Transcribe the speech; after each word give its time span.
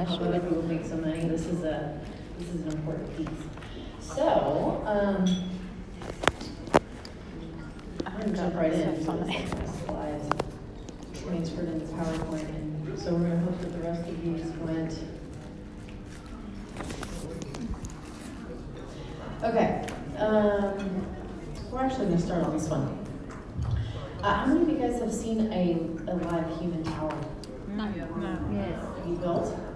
money, 0.00 0.12
I 0.12 0.16
think 0.16 0.22
I 0.22 0.24
help 0.24 0.34
other 0.34 0.40
people 0.40 0.62
make 0.62 0.84
some 0.84 1.00
money. 1.02 1.28
This 1.28 1.46
is 1.46 1.64
a 1.64 1.98
this 2.38 2.48
is 2.48 2.62
an 2.62 2.72
important 2.72 3.16
piece. 3.16 3.28
So, 4.00 4.82
um, 4.86 5.26
I'm 8.06 8.20
gonna 8.20 8.36
jump 8.36 8.54
right 8.54 8.72
in. 8.72 9.04
So 9.04 9.12
because 9.12 9.30
funny. 9.30 9.46
Slides 9.86 10.28
transferred 11.22 11.68
into 11.68 11.86
PowerPoint, 11.86 12.48
and 12.48 12.98
so 12.98 13.14
we're 13.14 13.28
gonna 13.28 13.40
hope 13.40 13.60
that 13.60 13.72
the 13.72 13.78
rest 13.78 14.08
of 14.08 14.24
these 14.24 14.44
went. 14.58 14.98
Okay, 19.42 19.86
um, 20.18 21.06
we're 21.70 21.80
actually 21.80 22.06
gonna 22.06 22.20
start 22.20 22.44
on 22.44 22.56
this 22.56 22.68
one. 22.68 22.96
Uh, 24.22 24.34
how 24.34 24.46
many 24.46 24.62
of 24.62 24.68
you 24.68 24.76
guys 24.76 25.00
have 25.00 25.12
seen 25.12 25.50
a, 25.50 26.10
a 26.10 26.14
live 26.14 26.58
human 26.60 26.84
tower 26.84 27.14
No. 27.68 28.38
Yes. 28.52 28.82
you 29.06 29.16
built? 29.16 29.69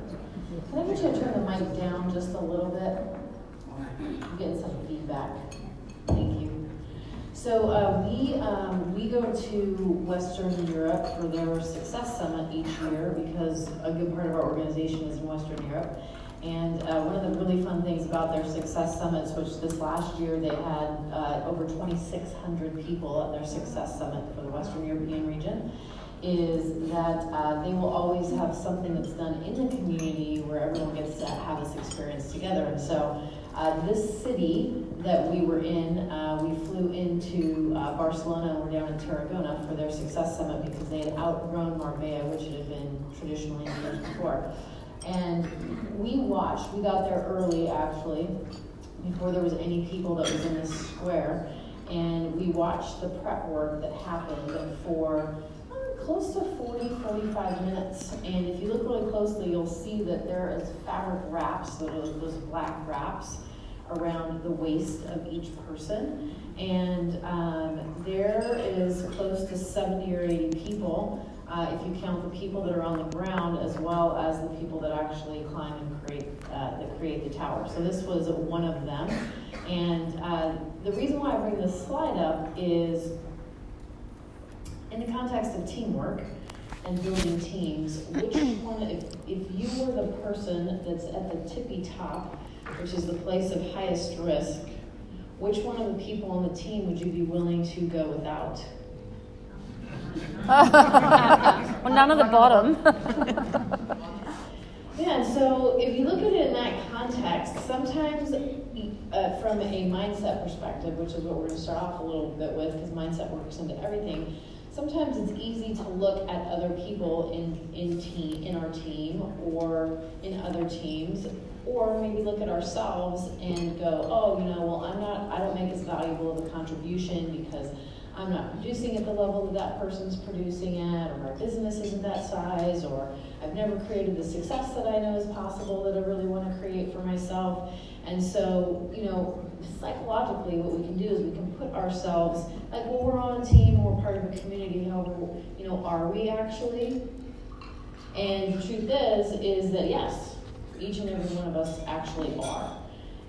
Get 0.95 1.03
you 1.03 1.11
to 1.11 1.21
turn 1.25 1.45
the 1.45 1.51
mic 1.51 1.77
down 1.77 2.09
just 2.15 2.35
a 2.35 2.39
little 2.39 2.71
bit? 2.71 3.03
I'm 3.99 4.37
getting 4.39 4.61
some 4.61 4.87
feedback. 4.87 5.29
Thank 6.07 6.41
you. 6.41 6.71
So 7.33 7.69
uh, 7.69 8.07
we 8.07 8.35
um, 8.35 8.95
we 8.95 9.09
go 9.09 9.23
to 9.23 9.57
Western 10.07 10.55
Europe 10.69 11.05
for 11.17 11.27
their 11.27 11.61
Success 11.61 12.17
Summit 12.17 12.55
each 12.55 12.69
year 12.79 13.13
because 13.27 13.67
a 13.83 13.91
good 13.91 14.15
part 14.15 14.27
of 14.27 14.37
our 14.37 14.45
organization 14.45 15.01
is 15.09 15.19
in 15.19 15.27
Western 15.27 15.69
Europe. 15.69 15.99
And 16.45 16.81
uh, 16.85 17.03
one 17.03 17.17
of 17.17 17.23
the 17.25 17.45
really 17.45 17.61
fun 17.61 17.83
things 17.83 18.07
about 18.07 18.33
their 18.33 18.45
Success 18.45 18.97
Summits, 18.97 19.33
which 19.33 19.61
this 19.61 19.81
last 19.81 20.17
year 20.21 20.39
they 20.39 20.47
had 20.47 20.95
uh, 21.11 21.43
over 21.45 21.67
2,600 21.67 22.87
people 22.87 23.25
at 23.25 23.41
their 23.41 23.49
Success 23.49 23.99
Summit 23.99 24.33
for 24.37 24.43
the 24.43 24.49
Western 24.49 24.87
European 24.87 25.27
region, 25.27 25.73
is 26.25 26.91
that 26.91 27.29
uh, 27.33 27.63
they 27.63 27.75
will 27.75 27.93
always 27.93 28.31
have 28.39 28.57
something 28.57 28.95
that's 28.95 29.13
done 29.13 29.43
in 29.43 29.55
the 29.55 29.77
community 29.77 30.41
where 30.47 30.61
everyone 30.61 30.95
gets 30.95 31.19
to 31.19 31.27
have 31.27 31.63
this 31.63 31.77
experience 31.77 32.33
together. 32.33 32.65
And 32.65 32.81
so 32.81 33.21
uh, 33.55 33.87
this 33.87 34.23
city 34.23 34.87
that 35.01 35.31
we 35.31 35.43
were 35.43 35.61
in, 35.61 36.11
uh, 36.11 36.39
we 36.43 36.57
flew 36.67 36.93
into 36.95 37.75
uh, 37.77 37.99
Barcelona 37.99 38.55
and 38.55 38.65
we're 38.65 38.81
down 38.81 38.91
in 38.91 38.99
Tarragona 38.99 39.67
for 39.69 39.75
their 39.75 39.91
Success 39.91 40.39
Summit 40.39 40.65
because 40.65 40.89
they 40.89 41.01
had 41.01 41.13
outgrown 41.19 41.77
Marbella, 41.77 42.25
which 42.25 42.43
it 42.43 42.57
had 42.57 42.69
been 42.71 43.05
traditionally 43.19 43.67
years 43.83 43.99
before. 43.99 44.51
And 45.07 45.45
we 45.99 46.17
watched, 46.17 46.73
we 46.73 46.83
got 46.83 47.05
there 47.05 47.23
early 47.29 47.69
actually, 47.69 48.29
before 49.05 49.31
there 49.31 49.43
was 49.43 49.53
any 49.55 49.87
people 49.91 50.15
that 50.15 50.33
was 50.33 50.47
in 50.47 50.55
this 50.55 50.89
square. 50.89 51.53
And 51.91 52.35
we 52.35 52.47
watched 52.47 53.03
the 53.03 53.11
prep 53.11 53.47
work 53.49 53.83
that 53.83 53.93
happened 53.93 54.79
for 54.87 55.37
close 56.05 56.35
to 56.35 56.45
40, 56.57 56.89
45 57.03 57.63
minutes. 57.63 58.13
And 58.25 58.49
if 58.49 58.61
you 58.61 58.73
look 58.73 58.83
really 58.85 59.11
closely, 59.11 59.51
you'll 59.51 59.67
see 59.67 60.03
that 60.03 60.27
there 60.27 60.59
is 60.61 60.69
fabric 60.85 61.23
wraps, 61.27 61.79
so 61.79 61.87
those, 61.87 62.21
those 62.21 62.35
black 62.35 62.75
wraps 62.87 63.39
around 63.91 64.43
the 64.43 64.51
waist 64.51 65.05
of 65.07 65.27
each 65.27 65.49
person. 65.67 66.35
And 66.59 67.25
um, 67.25 67.95
there 68.07 68.57
is 68.59 69.03
close 69.15 69.49
to 69.49 69.59
70 69.59 70.15
or 70.15 70.23
80 70.23 70.59
people, 70.59 71.31
uh, 71.49 71.71
if 71.73 71.87
you 71.87 72.01
count 72.01 72.23
the 72.25 72.39
people 72.39 72.63
that 72.65 72.75
are 72.75 72.83
on 72.83 72.99
the 72.99 73.17
ground 73.17 73.59
as 73.59 73.79
well 73.79 74.17
as 74.17 74.41
the 74.41 74.49
people 74.59 74.81
that 74.81 74.93
actually 74.93 75.45
climb 75.53 75.75
and 75.75 76.07
create, 76.07 76.27
uh, 76.51 76.79
that 76.79 76.99
create 76.99 77.31
the 77.31 77.39
tower. 77.39 77.69
So 77.69 77.83
this 77.83 78.03
was 78.03 78.29
one 78.29 78.65
of 78.65 78.85
them. 78.87 79.09
And 79.69 80.21
uh, 80.21 80.55
the 80.85 80.93
reason 80.93 81.21
why 81.21 81.35
I 81.35 81.39
bring 81.39 81.61
this 81.61 81.87
slide 81.87 82.19
up 82.19 82.53
is 82.57 83.13
in 84.95 85.01
the 85.01 85.13
context 85.13 85.57
of 85.57 85.69
teamwork 85.69 86.23
and 86.87 87.03
building 87.03 87.41
teams, 87.41 87.99
which 88.11 88.35
one, 88.63 88.83
if, 88.83 89.05
if 89.27 89.51
you 89.51 89.85
were 89.85 89.93
the 89.93 90.13
person 90.19 90.81
that's 90.87 91.05
at 91.07 91.33
the 91.33 91.49
tippy 91.53 91.85
top, 91.99 92.37
which 92.81 92.93
is 92.93 93.07
the 93.07 93.15
place 93.15 93.51
of 93.51 93.61
highest 93.73 94.17
risk, 94.19 94.61
which 95.39 95.59
one 95.59 95.81
of 95.81 95.97
the 95.97 96.03
people 96.03 96.31
on 96.31 96.49
the 96.49 96.55
team 96.55 96.87
would 96.87 96.99
you 96.99 97.07
be 97.07 97.23
willing 97.23 97.67
to 97.67 97.81
go 97.83 98.07
without? 98.09 98.65
well, 101.85 101.93
none 101.93 102.11
of 102.11 102.19
the 102.19 102.25
bottom. 102.25 102.77
Yeah, 104.97 105.23
and 105.23 105.35
so 105.35 105.77
if 105.81 105.99
you 105.99 106.05
look 106.05 106.21
at 106.21 106.33
it 106.33 106.47
in 106.47 106.53
that 106.53 106.89
context, 106.93 107.67
sometimes 107.67 108.33
uh, 108.33 109.41
from 109.41 109.61
a 109.61 109.91
mindset 109.91 110.45
perspective, 110.45 110.95
which 110.95 111.15
is 111.15 111.25
what 111.25 111.35
we're 111.35 111.49
going 111.49 111.57
to 111.57 111.61
start 111.61 111.83
off 111.83 111.99
a 111.99 112.03
little 112.05 112.31
bit 112.31 112.53
with, 112.53 112.75
because 112.75 112.91
mindset 112.91 113.29
works 113.31 113.57
into 113.57 113.77
everything. 113.83 114.37
Sometimes 114.75 115.17
it's 115.17 115.39
easy 115.41 115.73
to 115.77 115.89
look 115.89 116.29
at 116.29 116.49
other 116.49 116.71
people 116.71 117.33
in 117.33 117.73
in 117.73 118.01
team 118.01 118.43
in 118.43 118.57
our 118.57 118.71
team 118.71 119.23
or 119.45 120.03
in 120.25 120.41
other 120.41 120.69
teams, 120.69 121.29
or 121.65 122.01
maybe 122.01 122.23
look 122.23 122.41
at 122.41 122.49
ourselves 122.49 123.29
and 123.41 123.79
go, 123.79 124.09
oh, 124.11 124.39
you 124.39 124.45
know, 124.45 124.67
well, 124.67 124.85
I'm 124.85 125.01
not, 125.01 125.33
I 125.33 125.39
don't 125.39 125.55
make 125.55 125.73
as 125.73 125.83
valuable 125.83 126.37
of 126.37 126.47
a 126.47 126.51
contribution 126.51 127.45
because 127.45 127.69
I'm 128.17 128.31
not 128.31 128.53
producing 128.53 128.97
at 128.97 129.05
the 129.05 129.13
level 129.13 129.47
that 129.47 129.59
that 129.59 129.81
person's 129.81 130.17
producing 130.17 130.81
at, 130.81 131.11
or 131.13 131.19
my 131.19 131.33
business 131.33 131.77
isn't 131.77 132.03
that 132.03 132.29
size, 132.29 132.85
or 132.85 133.17
I've 133.43 133.55
never 133.55 133.77
created 133.87 134.17
the 134.17 134.25
success 134.25 134.75
that 134.75 134.87
I 134.87 134.99
know 134.99 135.17
is 135.17 135.27
possible 135.27 135.85
that 135.85 135.97
I 135.97 136.07
really 136.07 136.27
want 136.27 136.53
to 136.53 136.59
create 136.59 136.93
for 136.93 137.01
myself. 137.01 137.73
And 138.07 138.23
so, 138.23 138.93
you 138.95 139.05
know, 139.05 139.51
psychologically, 139.81 140.59
what 140.59 140.79
we 140.79 140.87
can 140.87 140.97
do 140.99 141.09
is 141.15 141.21
we 141.21 141.33
can 141.33 141.53
put 141.53 141.73
ourselves 141.73 142.51
like, 142.73 142.85
well, 142.87 143.03
we're 143.03 143.19
on 143.19 143.43
a 143.43 143.45
team, 143.45 143.83
we're 143.83 144.01
part 144.03 144.17
of 144.17 144.25
a 144.25 144.39
community. 144.39 144.85
However, 144.85 145.29
you 145.59 145.67
know, 145.67 145.85
are 145.85 146.09
we 146.09 146.29
actually? 146.29 147.03
And 148.17 148.55
the 148.55 148.67
truth 148.67 148.91
is, 148.91 149.33
is 149.41 149.73
that 149.73 149.89
yes, 149.89 150.37
each 150.79 150.99
and 150.99 151.11
every 151.11 151.37
one 151.37 151.49
of 151.49 151.57
us 151.57 151.81
actually 151.87 152.37
are. 152.43 152.79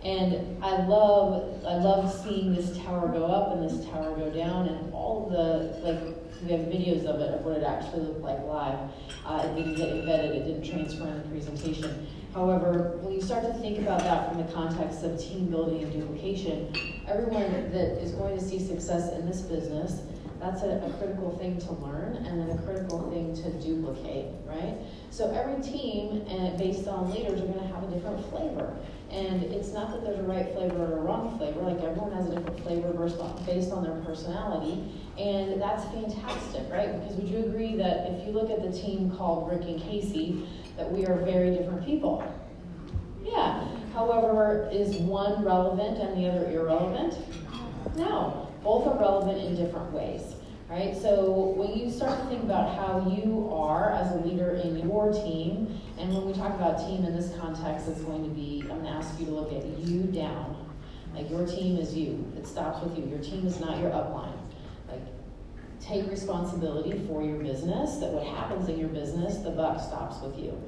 And 0.04 0.64
I 0.64 0.86
love, 0.86 1.66
I 1.66 1.78
love 1.78 2.14
seeing 2.24 2.54
this 2.54 2.78
tower 2.78 3.08
go 3.08 3.26
up 3.26 3.54
and 3.54 3.68
this 3.68 3.86
tower 3.88 4.16
go 4.16 4.30
down, 4.30 4.68
and 4.68 4.94
all 4.94 5.30
the 5.30 5.80
like. 5.88 6.16
We 6.44 6.52
have 6.52 6.68
videos 6.68 7.06
of 7.06 7.22
it 7.22 7.34
of 7.34 7.46
what 7.46 7.58
it 7.58 7.64
actually 7.64 8.02
looked 8.02 8.20
like 8.20 8.40
live. 8.44 8.78
Uh, 9.26 9.48
it 9.48 9.56
didn't 9.56 9.76
get 9.76 9.90
embedded, 9.90 10.36
it 10.36 10.44
didn't 10.44 10.70
transfer 10.70 11.08
in 11.08 11.24
the 11.24 11.30
presentation. 11.30 12.06
However, 12.36 13.00
when 13.00 13.14
you 13.14 13.22
start 13.22 13.46
to 13.46 13.54
think 13.54 13.80
about 13.80 14.02
that 14.02 14.28
from 14.28 14.46
the 14.46 14.52
context 14.52 15.04
of 15.04 15.18
team 15.18 15.46
building 15.46 15.84
and 15.84 15.94
duplication, 15.94 16.68
everyone 17.08 17.72
that 17.72 18.04
is 18.04 18.12
going 18.12 18.38
to 18.38 18.44
see 18.44 18.60
success 18.60 19.14
in 19.14 19.26
this 19.26 19.40
business, 19.40 20.02
that's 20.42 20.62
a, 20.64 20.84
a 20.86 20.92
critical 21.00 21.32
thing 21.38 21.58
to 21.62 21.72
learn 21.76 22.18
and 22.18 22.42
then 22.42 22.50
a 22.50 22.62
critical 22.64 23.10
thing 23.10 23.34
to 23.38 23.50
duplicate, 23.66 24.34
right? 24.46 24.76
So 25.12 25.32
every 25.32 25.64
team, 25.64 26.28
and 26.28 26.58
based 26.58 26.90
on 26.90 27.10
leaders, 27.10 27.40
are 27.40 27.46
going 27.46 27.60
to 27.60 27.68
have 27.68 27.84
a 27.84 27.88
different 27.88 28.20
flavor. 28.30 28.76
And 29.10 29.44
it's 29.44 29.72
not 29.72 29.92
that 29.92 30.04
there's 30.04 30.20
a 30.20 30.24
right 30.24 30.52
flavor 30.52 30.76
or 30.76 30.98
a 30.98 31.02
wrong 31.02 31.38
flavor, 31.38 31.62
like 31.62 31.80
everyone 31.80 32.12
has 32.12 32.28
a 32.28 32.36
different 32.36 32.60
flavor 32.64 32.92
based 33.46 33.72
on 33.72 33.82
their 33.82 33.96
personality. 34.04 34.84
And 35.18 35.62
that's 35.62 35.86
fantastic, 35.86 36.70
right? 36.70 37.00
Because 37.00 37.16
would 37.16 37.30
you 37.30 37.46
agree 37.46 37.78
that 37.78 38.12
if 38.12 38.28
you 38.28 38.34
look 38.34 38.52
at 38.52 38.62
the 38.62 38.78
team 38.78 39.16
called 39.16 39.50
Rick 39.50 39.62
and 39.62 39.82
Casey, 39.82 40.46
that 40.78 40.92
we 40.92 41.06
are 41.06 41.16
very 41.16 41.52
different 41.52 41.86
people? 41.86 42.24
Yeah. 43.24 43.68
However, 43.94 44.70
is 44.72 44.96
one 44.98 45.44
relevant 45.44 46.00
and 46.00 46.22
the 46.22 46.30
other 46.30 46.50
irrelevant? 46.50 47.18
No. 47.96 48.50
Both 48.64 48.88
are 48.88 49.00
relevant 49.00 49.38
in 49.38 49.56
different 49.56 49.92
ways, 49.92 50.36
right? 50.70 50.96
So 50.96 51.54
when 51.56 51.78
you 51.78 51.92
start 51.92 52.20
to 52.20 52.26
think 52.28 52.44
about 52.44 52.76
how 52.76 53.16
you 53.16 53.50
are 53.54 53.92
as 53.92 54.12
a 54.12 54.18
leader 54.28 54.56
in 54.56 54.78
your 54.80 55.14
team, 55.14 55.80
and 55.98 56.14
when 56.14 56.26
we 56.26 56.34
talk 56.34 56.54
about 56.56 56.80
team 56.80 57.06
in 57.06 57.16
this 57.16 57.32
context, 57.40 57.88
it's 57.88 58.02
going 58.02 58.24
to 58.24 58.30
be, 58.30 58.62
I'm 58.64 58.82
going 58.82 58.84
to 58.86 58.90
ask 58.90 59.20
you 59.20 59.28
to 59.28 59.32
look 59.32 59.54
at 59.54 59.66
you 59.80 60.04
down. 60.04 60.66
Like 61.14 61.30
your 61.30 61.46
team 61.46 61.78
is 61.78 61.96
you. 61.96 62.30
It 62.36 62.46
stops 62.46 62.84
with 62.84 62.98
you. 62.98 63.06
Your 63.06 63.20
team 63.20 63.48
is 63.48 63.60
not 63.60 63.80
your 63.80 63.92
upline. 63.92 64.35
Take 65.86 66.10
responsibility 66.10 67.06
for 67.08 67.22
your 67.22 67.38
business, 67.38 67.98
that 67.98 68.12
what 68.12 68.26
happens 68.26 68.70
in 68.70 68.80
your 68.80 68.90
business, 68.90 69.38
the 69.38 69.52
buck 69.52 69.80
stops 69.80 70.20
with 70.22 70.40
you. 70.40 70.60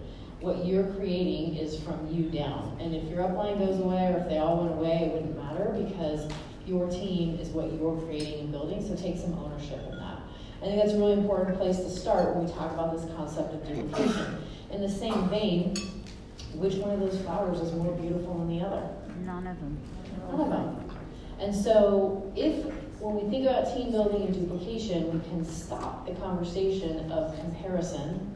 What 0.41 0.63
you're 0.63 0.93
creating 0.93 1.55
is 1.55 1.79
from 1.81 2.07
you 2.11 2.29
down. 2.29 2.77
And 2.79 2.93
if 2.93 3.03
your 3.09 3.23
upline 3.23 3.57
goes 3.57 3.79
away 3.79 4.13
or 4.13 4.17
if 4.19 4.29
they 4.29 4.37
all 4.37 4.63
went 4.63 4.77
away, 4.77 5.05
it 5.05 5.13
wouldn't 5.13 5.35
matter 5.35 5.73
because 5.75 6.29
your 6.67 6.87
team 6.87 7.39
is 7.39 7.49
what 7.49 7.73
you're 7.73 7.99
creating 8.01 8.41
and 8.41 8.51
building, 8.51 8.87
so 8.87 8.95
take 8.95 9.17
some 9.17 9.33
ownership 9.39 9.79
in 9.89 9.97
that. 9.97 10.19
I 10.61 10.65
think 10.65 10.81
that's 10.81 10.93
a 10.93 10.97
really 10.99 11.13
important 11.13 11.57
place 11.57 11.77
to 11.77 11.89
start 11.89 12.35
when 12.35 12.45
we 12.45 12.51
talk 12.51 12.71
about 12.73 12.95
this 12.95 13.09
concept 13.15 13.55
of 13.55 13.67
duplication. 13.67 14.37
In 14.69 14.81
the 14.81 14.89
same 14.89 15.29
vein, 15.29 15.75
which 16.53 16.75
one 16.75 16.91
of 16.91 16.99
those 16.99 17.19
flowers 17.21 17.59
is 17.59 17.73
more 17.73 17.93
beautiful 17.93 18.37
than 18.37 18.49
the 18.49 18.63
other? 18.63 18.87
None 19.25 19.47
of 19.47 19.59
them. 19.59 19.79
None 20.29 20.41
of 20.41 20.49
them. 20.49 20.91
And 21.39 21.55
so, 21.55 22.31
if 22.35 22.65
when 22.99 23.15
we 23.15 23.29
think 23.29 23.45
about 23.47 23.73
team 23.73 23.91
building 23.91 24.23
and 24.23 24.33
duplication, 24.33 25.13
we 25.13 25.19
can 25.29 25.45
stop 25.45 26.05
the 26.07 26.13
conversation 26.15 27.11
of 27.11 27.37
comparison 27.39 28.33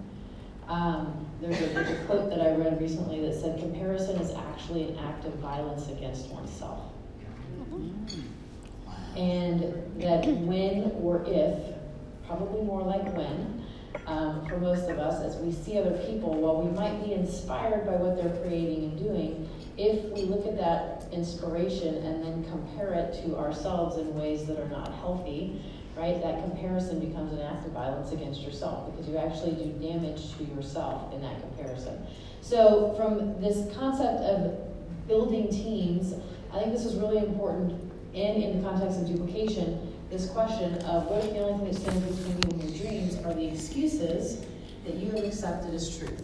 Um, 0.68 1.26
there's, 1.42 1.60
a, 1.60 1.66
there's 1.74 1.90
a 1.90 2.06
quote 2.06 2.30
that 2.30 2.40
I 2.40 2.56
read 2.56 2.80
recently 2.80 3.20
that 3.28 3.34
said, 3.34 3.60
comparison 3.60 4.18
is 4.22 4.32
actually 4.32 4.84
an 4.90 4.98
act 5.00 5.26
of 5.26 5.34
violence 5.36 5.90
against 5.90 6.28
oneself. 6.28 6.80
And 9.18 9.62
that 10.02 10.26
when 10.26 10.92
or 11.02 11.24
if, 11.28 11.76
probably 12.26 12.62
more 12.64 12.82
like 12.84 13.04
when, 13.16 13.66
um, 14.08 14.46
for 14.48 14.58
most 14.60 14.90
of 14.90 15.00
us, 15.00 15.22
as 15.22 15.36
we 15.42 15.52
see 15.52 15.78
other 15.78 15.98
people, 16.08 16.34
while 16.36 16.62
we 16.62 16.72
might 16.72 17.04
be 17.04 17.14
inspired 17.14 17.86
by 17.86 17.94
what 17.94 18.16
they're 18.16 18.40
creating 18.42 18.84
and 18.86 19.00
doing, 19.00 19.50
if 19.78 20.04
we 20.12 20.24
look 20.24 20.46
at 20.46 20.58
that 20.58 21.06
inspiration 21.12 21.96
and 21.96 22.24
then 22.24 22.46
compare 22.50 22.94
it 22.94 23.24
to 23.24 23.38
ourselves 23.38 23.98
in 23.98 24.14
ways 24.16 24.46
that 24.46 24.60
are 24.60 24.70
not 24.70 24.94
healthy, 24.96 25.62
right, 25.96 26.22
that 26.22 26.42
comparison 26.44 27.00
becomes 27.00 27.34
an 27.34 27.42
act 27.42 27.66
of 27.66 27.72
violence 27.72 28.12
against 28.12 28.42
yourself 28.42 28.92
because 28.92 29.08
you 29.08 29.18
actually 29.18 29.52
do 29.52 29.72
damage 29.74 30.36
to 30.38 30.44
yourself 30.46 31.14
in 31.14 31.22
that 31.22 31.40
comparison. 31.42 32.06
So, 32.42 32.94
from 32.98 33.40
this 33.42 33.74
concept 33.76 34.22
of 34.22 34.58
building 35.08 35.50
teams, 35.50 36.14
I 36.54 36.60
think 36.60 36.72
this 36.74 36.86
is 36.86 36.96
really 36.96 37.18
important, 37.18 37.72
and 38.14 38.44
in 38.44 38.62
the 38.62 38.70
context 38.70 39.00
of 39.00 39.08
duplication, 39.08 39.94
this 40.10 40.30
question 40.30 40.76
of 40.84 41.06
what 41.06 41.24
if 41.24 41.32
the 41.32 41.40
only 41.40 41.72
thing 41.72 41.72
that 41.72 41.80
stands 41.80 42.18
between 42.18 42.38
you 42.38 42.50
and 42.50 42.64
your 42.64 42.90
dreams 42.90 43.26
are 43.26 43.34
the 43.34 43.48
excuses 43.48 44.46
that 44.86 44.96
you 44.96 45.12
have 45.12 45.24
accepted 45.24 45.74
as 45.74 45.98
truth? 45.98 46.22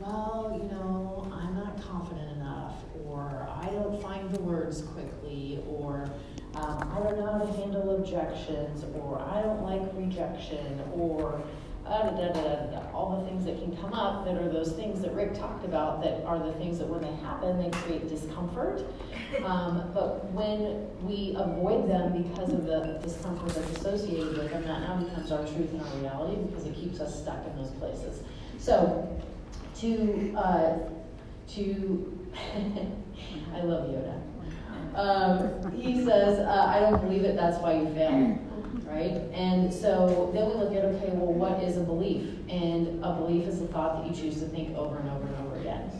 Well, 0.00 0.58
you 0.60 0.68
know, 0.70 1.30
I'm 1.30 1.54
not 1.54 1.80
confident 1.82 2.36
enough, 2.38 2.76
or 3.04 3.46
I 3.62 3.66
don't 3.66 4.00
find 4.00 4.30
the 4.30 4.40
words 4.40 4.80
quickly, 4.80 5.62
or 5.68 6.10
um, 6.54 6.90
I 6.90 7.00
don't 7.00 7.18
know 7.18 7.30
how 7.30 7.38
to 7.38 7.52
handle 7.52 7.96
objections, 7.96 8.82
or 8.94 9.20
I 9.20 9.42
don't 9.42 9.62
like 9.62 9.82
rejection, 9.94 10.82
or 10.94 11.42
uh, 11.84 12.10
da, 12.10 12.28
da, 12.28 12.66
da, 12.70 12.90
all 12.94 13.20
the 13.20 13.28
things 13.28 13.44
that 13.44 13.58
can 13.58 13.76
come 13.76 13.92
up 13.92 14.24
that 14.24 14.36
are 14.36 14.48
those 14.48 14.72
things 14.72 15.02
that 15.02 15.12
Rick 15.12 15.34
talked 15.34 15.66
about 15.66 16.02
that 16.02 16.24
are 16.24 16.38
the 16.38 16.52
things 16.54 16.78
that 16.78 16.88
when 16.88 17.02
they 17.02 17.14
happen, 17.22 17.58
they 17.58 17.70
create 17.80 18.08
discomfort. 18.08 18.82
Um, 19.44 19.92
but 19.94 20.24
when 20.32 20.88
we 21.06 21.36
avoid 21.38 21.88
them 21.88 22.20
because 22.20 22.52
of 22.52 22.66
the 22.66 22.98
discomfort 23.00 23.54
that's 23.54 23.78
associated 23.78 24.36
with 24.36 24.50
them, 24.50 24.64
that 24.64 24.80
now 24.80 24.96
becomes 24.96 25.30
our 25.30 25.46
truth 25.46 25.70
and 25.70 25.80
our 25.80 25.96
reality 25.98 26.42
because 26.42 26.66
it 26.66 26.74
keeps 26.74 26.98
us 26.98 27.22
stuck 27.22 27.46
in 27.46 27.56
those 27.56 27.70
places. 27.70 28.22
So, 28.58 29.08
to, 29.80 30.34
uh, 30.36 30.78
to 31.48 32.28
I 33.54 33.62
love 33.62 33.88
Yoda. 33.88 34.20
Um, 34.94 35.72
he 35.72 36.04
says, 36.04 36.38
uh, 36.38 36.66
I 36.66 36.80
don't 36.80 37.00
believe 37.00 37.24
it, 37.24 37.36
that's 37.36 37.58
why 37.58 37.74
you 37.74 37.86
fail 37.94 38.38
right? 38.90 39.22
And 39.32 39.72
so 39.72 40.30
then 40.34 40.46
we 40.48 40.54
look 40.54 40.74
at, 40.74 40.84
okay, 40.84 41.10
well, 41.12 41.32
what 41.32 41.62
is 41.62 41.76
a 41.76 41.80
belief? 41.80 42.38
And 42.48 43.02
a 43.04 43.14
belief 43.14 43.46
is 43.46 43.60
a 43.60 43.66
thought 43.66 44.02
that 44.02 44.10
you 44.10 44.22
choose 44.22 44.40
to 44.40 44.48
think 44.48 44.76
over 44.76 44.98
and 44.98 45.08
over 45.10 45.26
and 45.26 45.46
over 45.46 45.60
again. 45.60 45.90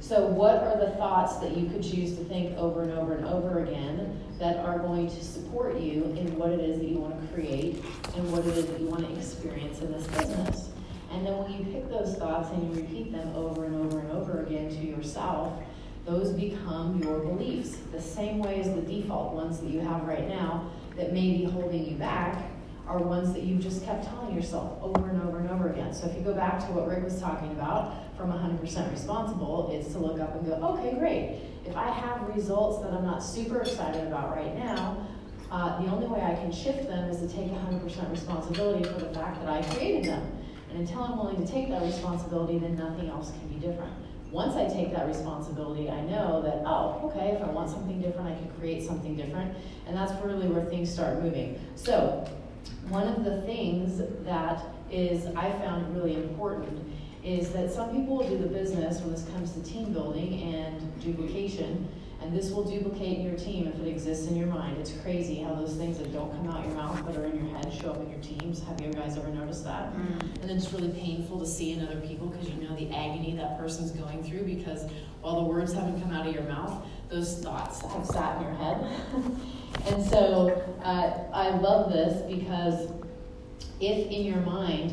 So, 0.00 0.26
what 0.26 0.62
are 0.62 0.78
the 0.78 0.90
thoughts 0.92 1.36
that 1.38 1.56
you 1.56 1.68
could 1.68 1.82
choose 1.82 2.16
to 2.16 2.24
think 2.24 2.56
over 2.56 2.82
and 2.82 2.92
over 2.92 3.14
and 3.14 3.26
over 3.26 3.64
again 3.64 4.22
that 4.38 4.58
are 4.58 4.78
going 4.78 5.08
to 5.08 5.24
support 5.24 5.78
you 5.78 6.04
in 6.04 6.36
what 6.38 6.50
it 6.50 6.60
is 6.60 6.78
that 6.78 6.88
you 6.88 6.98
want 6.98 7.20
to 7.20 7.34
create 7.34 7.82
and 8.14 8.32
what 8.32 8.46
it 8.46 8.56
is 8.56 8.66
that 8.66 8.80
you 8.80 8.86
want 8.86 9.06
to 9.06 9.16
experience 9.16 9.80
in 9.80 9.92
this 9.92 10.06
business? 10.06 10.70
And 11.10 11.26
then 11.26 11.38
when 11.38 11.52
you 11.52 11.64
pick 11.72 11.88
those 11.88 12.16
thoughts 12.16 12.50
and 12.50 12.62
you 12.62 12.82
repeat 12.82 13.12
them 13.12 13.34
over 13.34 13.64
and 13.64 13.74
over 13.76 14.00
and 14.00 14.12
over 14.12 14.42
again 14.42 14.68
to 14.68 14.76
yourself, 14.76 15.58
those 16.04 16.32
become 16.32 17.02
your 17.02 17.20
beliefs. 17.20 17.76
The 17.92 18.00
same 18.00 18.38
way 18.38 18.60
as 18.60 18.74
the 18.74 18.82
default 18.82 19.34
ones 19.34 19.60
that 19.60 19.70
you 19.70 19.80
have 19.80 20.04
right 20.04 20.28
now 20.28 20.70
that 20.96 21.12
may 21.12 21.36
be 21.36 21.44
holding 21.44 21.86
you 21.86 21.96
back 21.96 22.50
are 22.86 22.98
ones 22.98 23.32
that 23.34 23.42
you've 23.42 23.60
just 23.60 23.84
kept 23.84 24.04
telling 24.04 24.34
yourself 24.34 24.78
over 24.82 25.10
and 25.10 25.22
over 25.22 25.38
and 25.38 25.50
over 25.50 25.70
again. 25.70 25.92
So 25.92 26.06
if 26.06 26.16
you 26.16 26.22
go 26.22 26.32
back 26.32 26.58
to 26.60 26.72
what 26.72 26.88
Rick 26.88 27.04
was 27.04 27.20
talking 27.20 27.50
about 27.52 28.16
from 28.16 28.32
100% 28.32 28.90
responsible, 28.90 29.70
it's 29.72 29.92
to 29.92 29.98
look 29.98 30.18
up 30.20 30.34
and 30.34 30.46
go, 30.46 30.54
okay, 30.54 30.96
great. 30.98 31.40
If 31.66 31.76
I 31.76 31.90
have 31.90 32.26
results 32.34 32.82
that 32.82 32.92
I'm 32.92 33.04
not 33.04 33.22
super 33.22 33.60
excited 33.60 34.06
about 34.06 34.34
right 34.34 34.56
now, 34.56 35.06
uh, 35.50 35.82
the 35.82 35.90
only 35.90 36.06
way 36.06 36.22
I 36.22 36.34
can 36.34 36.50
shift 36.50 36.88
them 36.88 37.10
is 37.10 37.20
to 37.20 37.28
take 37.28 37.50
100% 37.50 38.10
responsibility 38.10 38.84
for 38.84 38.98
the 39.00 39.12
fact 39.14 39.40
that 39.40 39.48
I 39.50 39.62
created 39.74 40.04
them. 40.04 40.37
And 40.70 40.80
until 40.80 41.02
I'm 41.02 41.16
willing 41.16 41.44
to 41.44 41.50
take 41.50 41.68
that 41.70 41.82
responsibility, 41.82 42.58
then 42.58 42.76
nothing 42.76 43.08
else 43.08 43.30
can 43.30 43.48
be 43.48 43.56
different 43.56 43.92
once 44.30 44.56
I 44.56 44.66
take 44.66 44.92
that 44.92 45.06
responsibility, 45.06 45.88
I 45.88 46.02
know 46.02 46.42
that, 46.42 46.62
oh, 46.66 47.00
okay, 47.04 47.30
if 47.30 47.42
I 47.42 47.46
want 47.50 47.70
something 47.70 48.00
different, 48.00 48.28
I 48.28 48.34
can 48.34 48.50
create 48.58 48.84
something 48.84 49.16
different. 49.16 49.56
And 49.86 49.96
that's 49.96 50.12
really 50.22 50.48
where 50.48 50.64
things 50.64 50.92
start 50.92 51.22
moving. 51.22 51.58
So, 51.76 52.28
one 52.88 53.08
of 53.08 53.24
the 53.24 53.42
things 53.42 54.02
that 54.24 54.64
is 54.90 55.26
I 55.34 55.50
found 55.52 55.94
really 55.94 56.14
important 56.14 56.86
is 57.24 57.50
that 57.50 57.70
some 57.70 57.90
people 57.90 58.18
will 58.18 58.28
do 58.28 58.38
the 58.38 58.46
business 58.46 59.00
when 59.00 59.12
this 59.12 59.24
comes 59.34 59.52
to 59.52 59.62
team 59.62 59.92
building 59.92 60.54
and 60.54 61.00
duplication 61.00 61.88
and 62.28 62.36
this 62.36 62.50
will 62.50 62.62
duplicate 62.62 63.20
your 63.20 63.34
team 63.36 63.66
if 63.66 63.80
it 63.80 63.88
exists 63.88 64.26
in 64.26 64.36
your 64.36 64.48
mind. 64.48 64.76
It's 64.76 64.92
crazy 65.00 65.36
how 65.36 65.54
those 65.54 65.76
things 65.76 65.96
that 65.96 66.12
don't 66.12 66.30
come 66.30 66.50
out 66.50 66.62
your 66.62 66.74
mouth 66.74 67.02
but 67.06 67.16
are 67.16 67.24
in 67.24 67.36
your 67.42 67.56
head 67.56 67.72
show 67.72 67.92
up 67.92 68.02
in 68.02 68.10
your 68.10 68.20
teams. 68.20 68.62
Have 68.64 68.78
you 68.82 68.92
guys 68.92 69.16
ever 69.16 69.30
noticed 69.30 69.64
that? 69.64 69.94
Mm. 69.94 70.20
And 70.20 70.42
then 70.42 70.58
it's 70.58 70.70
really 70.70 70.90
painful 70.90 71.40
to 71.40 71.46
see 71.46 71.72
in 71.72 71.82
other 71.82 71.98
people 72.02 72.26
because 72.26 72.46
you 72.50 72.56
know 72.56 72.76
the 72.76 72.94
agony 72.94 73.34
that 73.36 73.58
person's 73.58 73.92
going 73.92 74.22
through 74.22 74.42
because 74.42 74.84
while 75.22 75.36
the 75.36 75.48
words 75.48 75.72
haven't 75.72 76.02
come 76.02 76.12
out 76.12 76.26
of 76.26 76.34
your 76.34 76.44
mouth, 76.44 76.84
those 77.08 77.38
thoughts 77.38 77.80
have 77.80 78.04
sat 78.04 78.36
in 78.36 78.42
your 78.42 78.52
head. 78.56 78.86
and 79.86 80.04
so 80.04 80.50
uh, 80.82 81.34
I 81.34 81.56
love 81.56 81.90
this 81.90 82.30
because 82.30 82.90
if 83.80 84.10
in 84.10 84.26
your 84.26 84.42
mind 84.42 84.92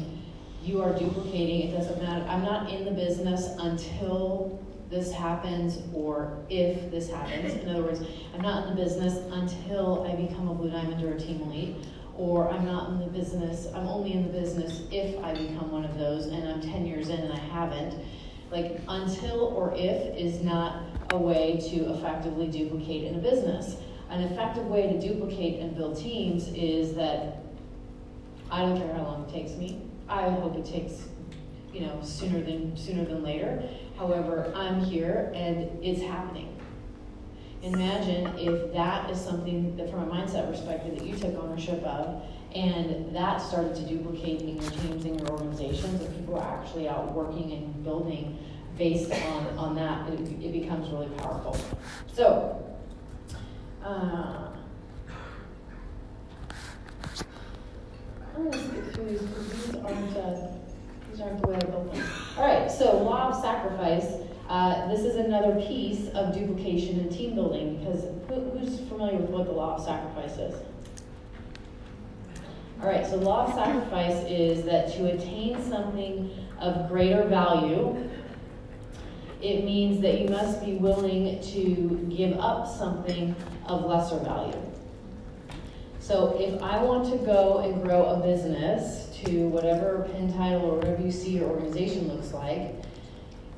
you 0.64 0.82
are 0.82 0.98
duplicating, 0.98 1.68
it 1.68 1.78
doesn't 1.78 2.02
matter. 2.02 2.26
I'm 2.30 2.44
not 2.44 2.70
in 2.70 2.86
the 2.86 2.92
business 2.92 3.50
until 3.60 4.65
this 4.96 5.12
happens 5.12 5.80
or 5.94 6.38
if 6.50 6.90
this 6.90 7.10
happens. 7.10 7.54
In 7.54 7.70
other 7.70 7.84
words, 7.84 8.02
I'm 8.34 8.42
not 8.42 8.68
in 8.68 8.76
the 8.76 8.82
business 8.82 9.18
until 9.32 10.08
I 10.10 10.16
become 10.16 10.48
a 10.48 10.54
Blue 10.54 10.70
Diamond 10.70 11.04
or 11.04 11.14
a 11.14 11.20
team 11.20 11.42
elite, 11.42 11.76
or 12.18 12.50
I'm 12.50 12.66
not 12.66 12.90
in 12.90 13.00
the 13.00 13.08
business, 13.08 13.68
I'm 13.76 13.88
only 13.88 14.14
in 14.14 14.24
the 14.24 14.30
business 14.30 14.84
if 14.92 15.22
I 15.22 15.34
become 15.34 15.70
one 15.70 15.84
of 15.84 15.98
those 15.98 16.28
and 16.28 16.48
I'm 16.48 16.62
10 16.62 16.86
years 16.86 17.10
in 17.10 17.20
and 17.20 17.34
I 17.34 17.40
haven't. 17.40 18.00
Like, 18.52 18.80
until 18.88 19.42
or 19.42 19.74
if 19.76 20.16
is 20.16 20.42
not 20.42 20.84
a 21.12 21.18
way 21.18 21.60
to 21.70 21.94
effectively 21.94 22.48
duplicate 22.48 23.04
in 23.04 23.16
a 23.16 23.20
business. 23.20 23.76
An 24.10 24.22
effective 24.22 24.66
way 24.68 24.94
to 24.94 25.00
duplicate 25.00 25.60
and 25.60 25.76
build 25.76 25.98
teams 25.98 26.48
is 26.50 26.96
that 26.96 27.44
I 28.50 28.62
don't 28.62 28.78
care 28.78 28.94
how 28.94 29.04
long 29.04 29.26
it 29.28 29.34
takes 29.34 29.52
me. 29.58 29.82
I 30.08 30.30
hope 30.30 30.56
it 30.56 30.66
takes, 30.66 31.08
you 31.74 31.82
know, 31.82 32.00
sooner 32.04 32.40
than 32.42 32.78
sooner 32.78 33.04
than 33.04 33.24
later. 33.24 33.68
However, 33.98 34.52
I'm 34.56 34.82
here 34.82 35.32
and 35.34 35.84
it's 35.84 36.02
happening. 36.02 36.52
Imagine 37.64 38.38
if 38.38 38.74
that 38.74 39.10
is 39.10 39.20
something 39.20 39.76
that, 39.78 39.90
from 39.90 40.04
a 40.04 40.14
mindset 40.14 40.52
perspective, 40.52 41.00
that 41.00 41.08
you 41.08 41.18
took 41.18 41.36
ownership 41.42 41.82
of, 41.84 42.22
and 42.54 43.16
that 43.16 43.42
started 43.42 43.76
to 43.76 43.86
duplicate 43.86 44.42
in 44.42 44.62
your 44.62 44.72
teams 44.72 45.06
and 45.06 45.20
your 45.20 45.30
organizations, 45.32 46.02
and 46.02 46.16
people 46.16 46.38
are 46.38 46.60
actually 46.60 46.88
out 46.88 47.12
working 47.14 47.54
and 47.54 47.84
building 47.84 48.38
based 48.78 49.12
on, 49.12 49.58
on 49.58 49.76
that, 49.76 50.08
it, 50.10 50.20
it 50.20 50.52
becomes 50.52 50.90
really 50.92 51.08
powerful. 51.18 51.58
So, 52.14 52.78
uh, 53.84 54.50
I'm 58.36 58.44
going 58.44 58.52
to 58.52 58.60
skip 58.60 58.94
through 58.94 59.06
these 59.06 59.22
because 59.22 59.50
these 59.50 59.76
aren't. 59.76 60.18
Uh, 60.18 60.65
aren't 61.22 61.42
the 61.42 61.48
way 61.48 61.56
I 61.56 61.60
built 61.60 61.94
them. 61.94 62.04
All 62.38 62.46
right, 62.46 62.70
so 62.70 62.98
law 62.98 63.30
of 63.30 63.42
sacrifice. 63.42 64.06
Uh, 64.48 64.88
this 64.88 65.02
is 65.02 65.16
another 65.16 65.60
piece 65.62 66.10
of 66.10 66.34
duplication 66.34 67.00
and 67.00 67.12
team 67.12 67.36
building 67.36 67.78
because 67.78 68.04
who, 68.28 68.50
who's 68.52 68.80
familiar 68.88 69.18
with 69.18 69.30
what 69.30 69.46
the 69.46 69.52
law 69.52 69.76
of 69.76 69.84
sacrifice 69.84 70.38
is? 70.38 70.56
All 72.82 72.88
right, 72.88 73.06
so 73.06 73.16
law 73.16 73.48
of 73.48 73.54
sacrifice 73.56 74.24
is 74.30 74.64
that 74.66 74.94
to 74.94 75.12
attain 75.12 75.64
something 75.68 76.30
of 76.60 76.90
greater 76.90 77.24
value, 77.24 78.10
it 79.42 79.64
means 79.64 80.02
that 80.02 80.20
you 80.20 80.30
must 80.30 80.64
be 80.64 80.74
willing 80.74 81.42
to 81.42 82.08
give 82.16 82.38
up 82.38 82.68
something 82.68 83.36
of 83.66 83.86
lesser 83.86 84.20
value. 84.20 84.60
So 86.00 86.38
if 86.40 86.62
I 86.62 86.84
want 86.84 87.10
to 87.12 87.18
go 87.26 87.60
and 87.60 87.82
grow 87.84 88.06
a 88.06 88.20
business, 88.20 89.05
to 89.24 89.48
whatever 89.48 90.08
pen 90.12 90.34
title 90.34 90.62
or 90.62 90.78
whatever 90.78 91.02
you 91.02 91.12
see 91.12 91.38
your 91.38 91.50
organization 91.50 92.08
looks 92.08 92.34
like, 92.34 92.76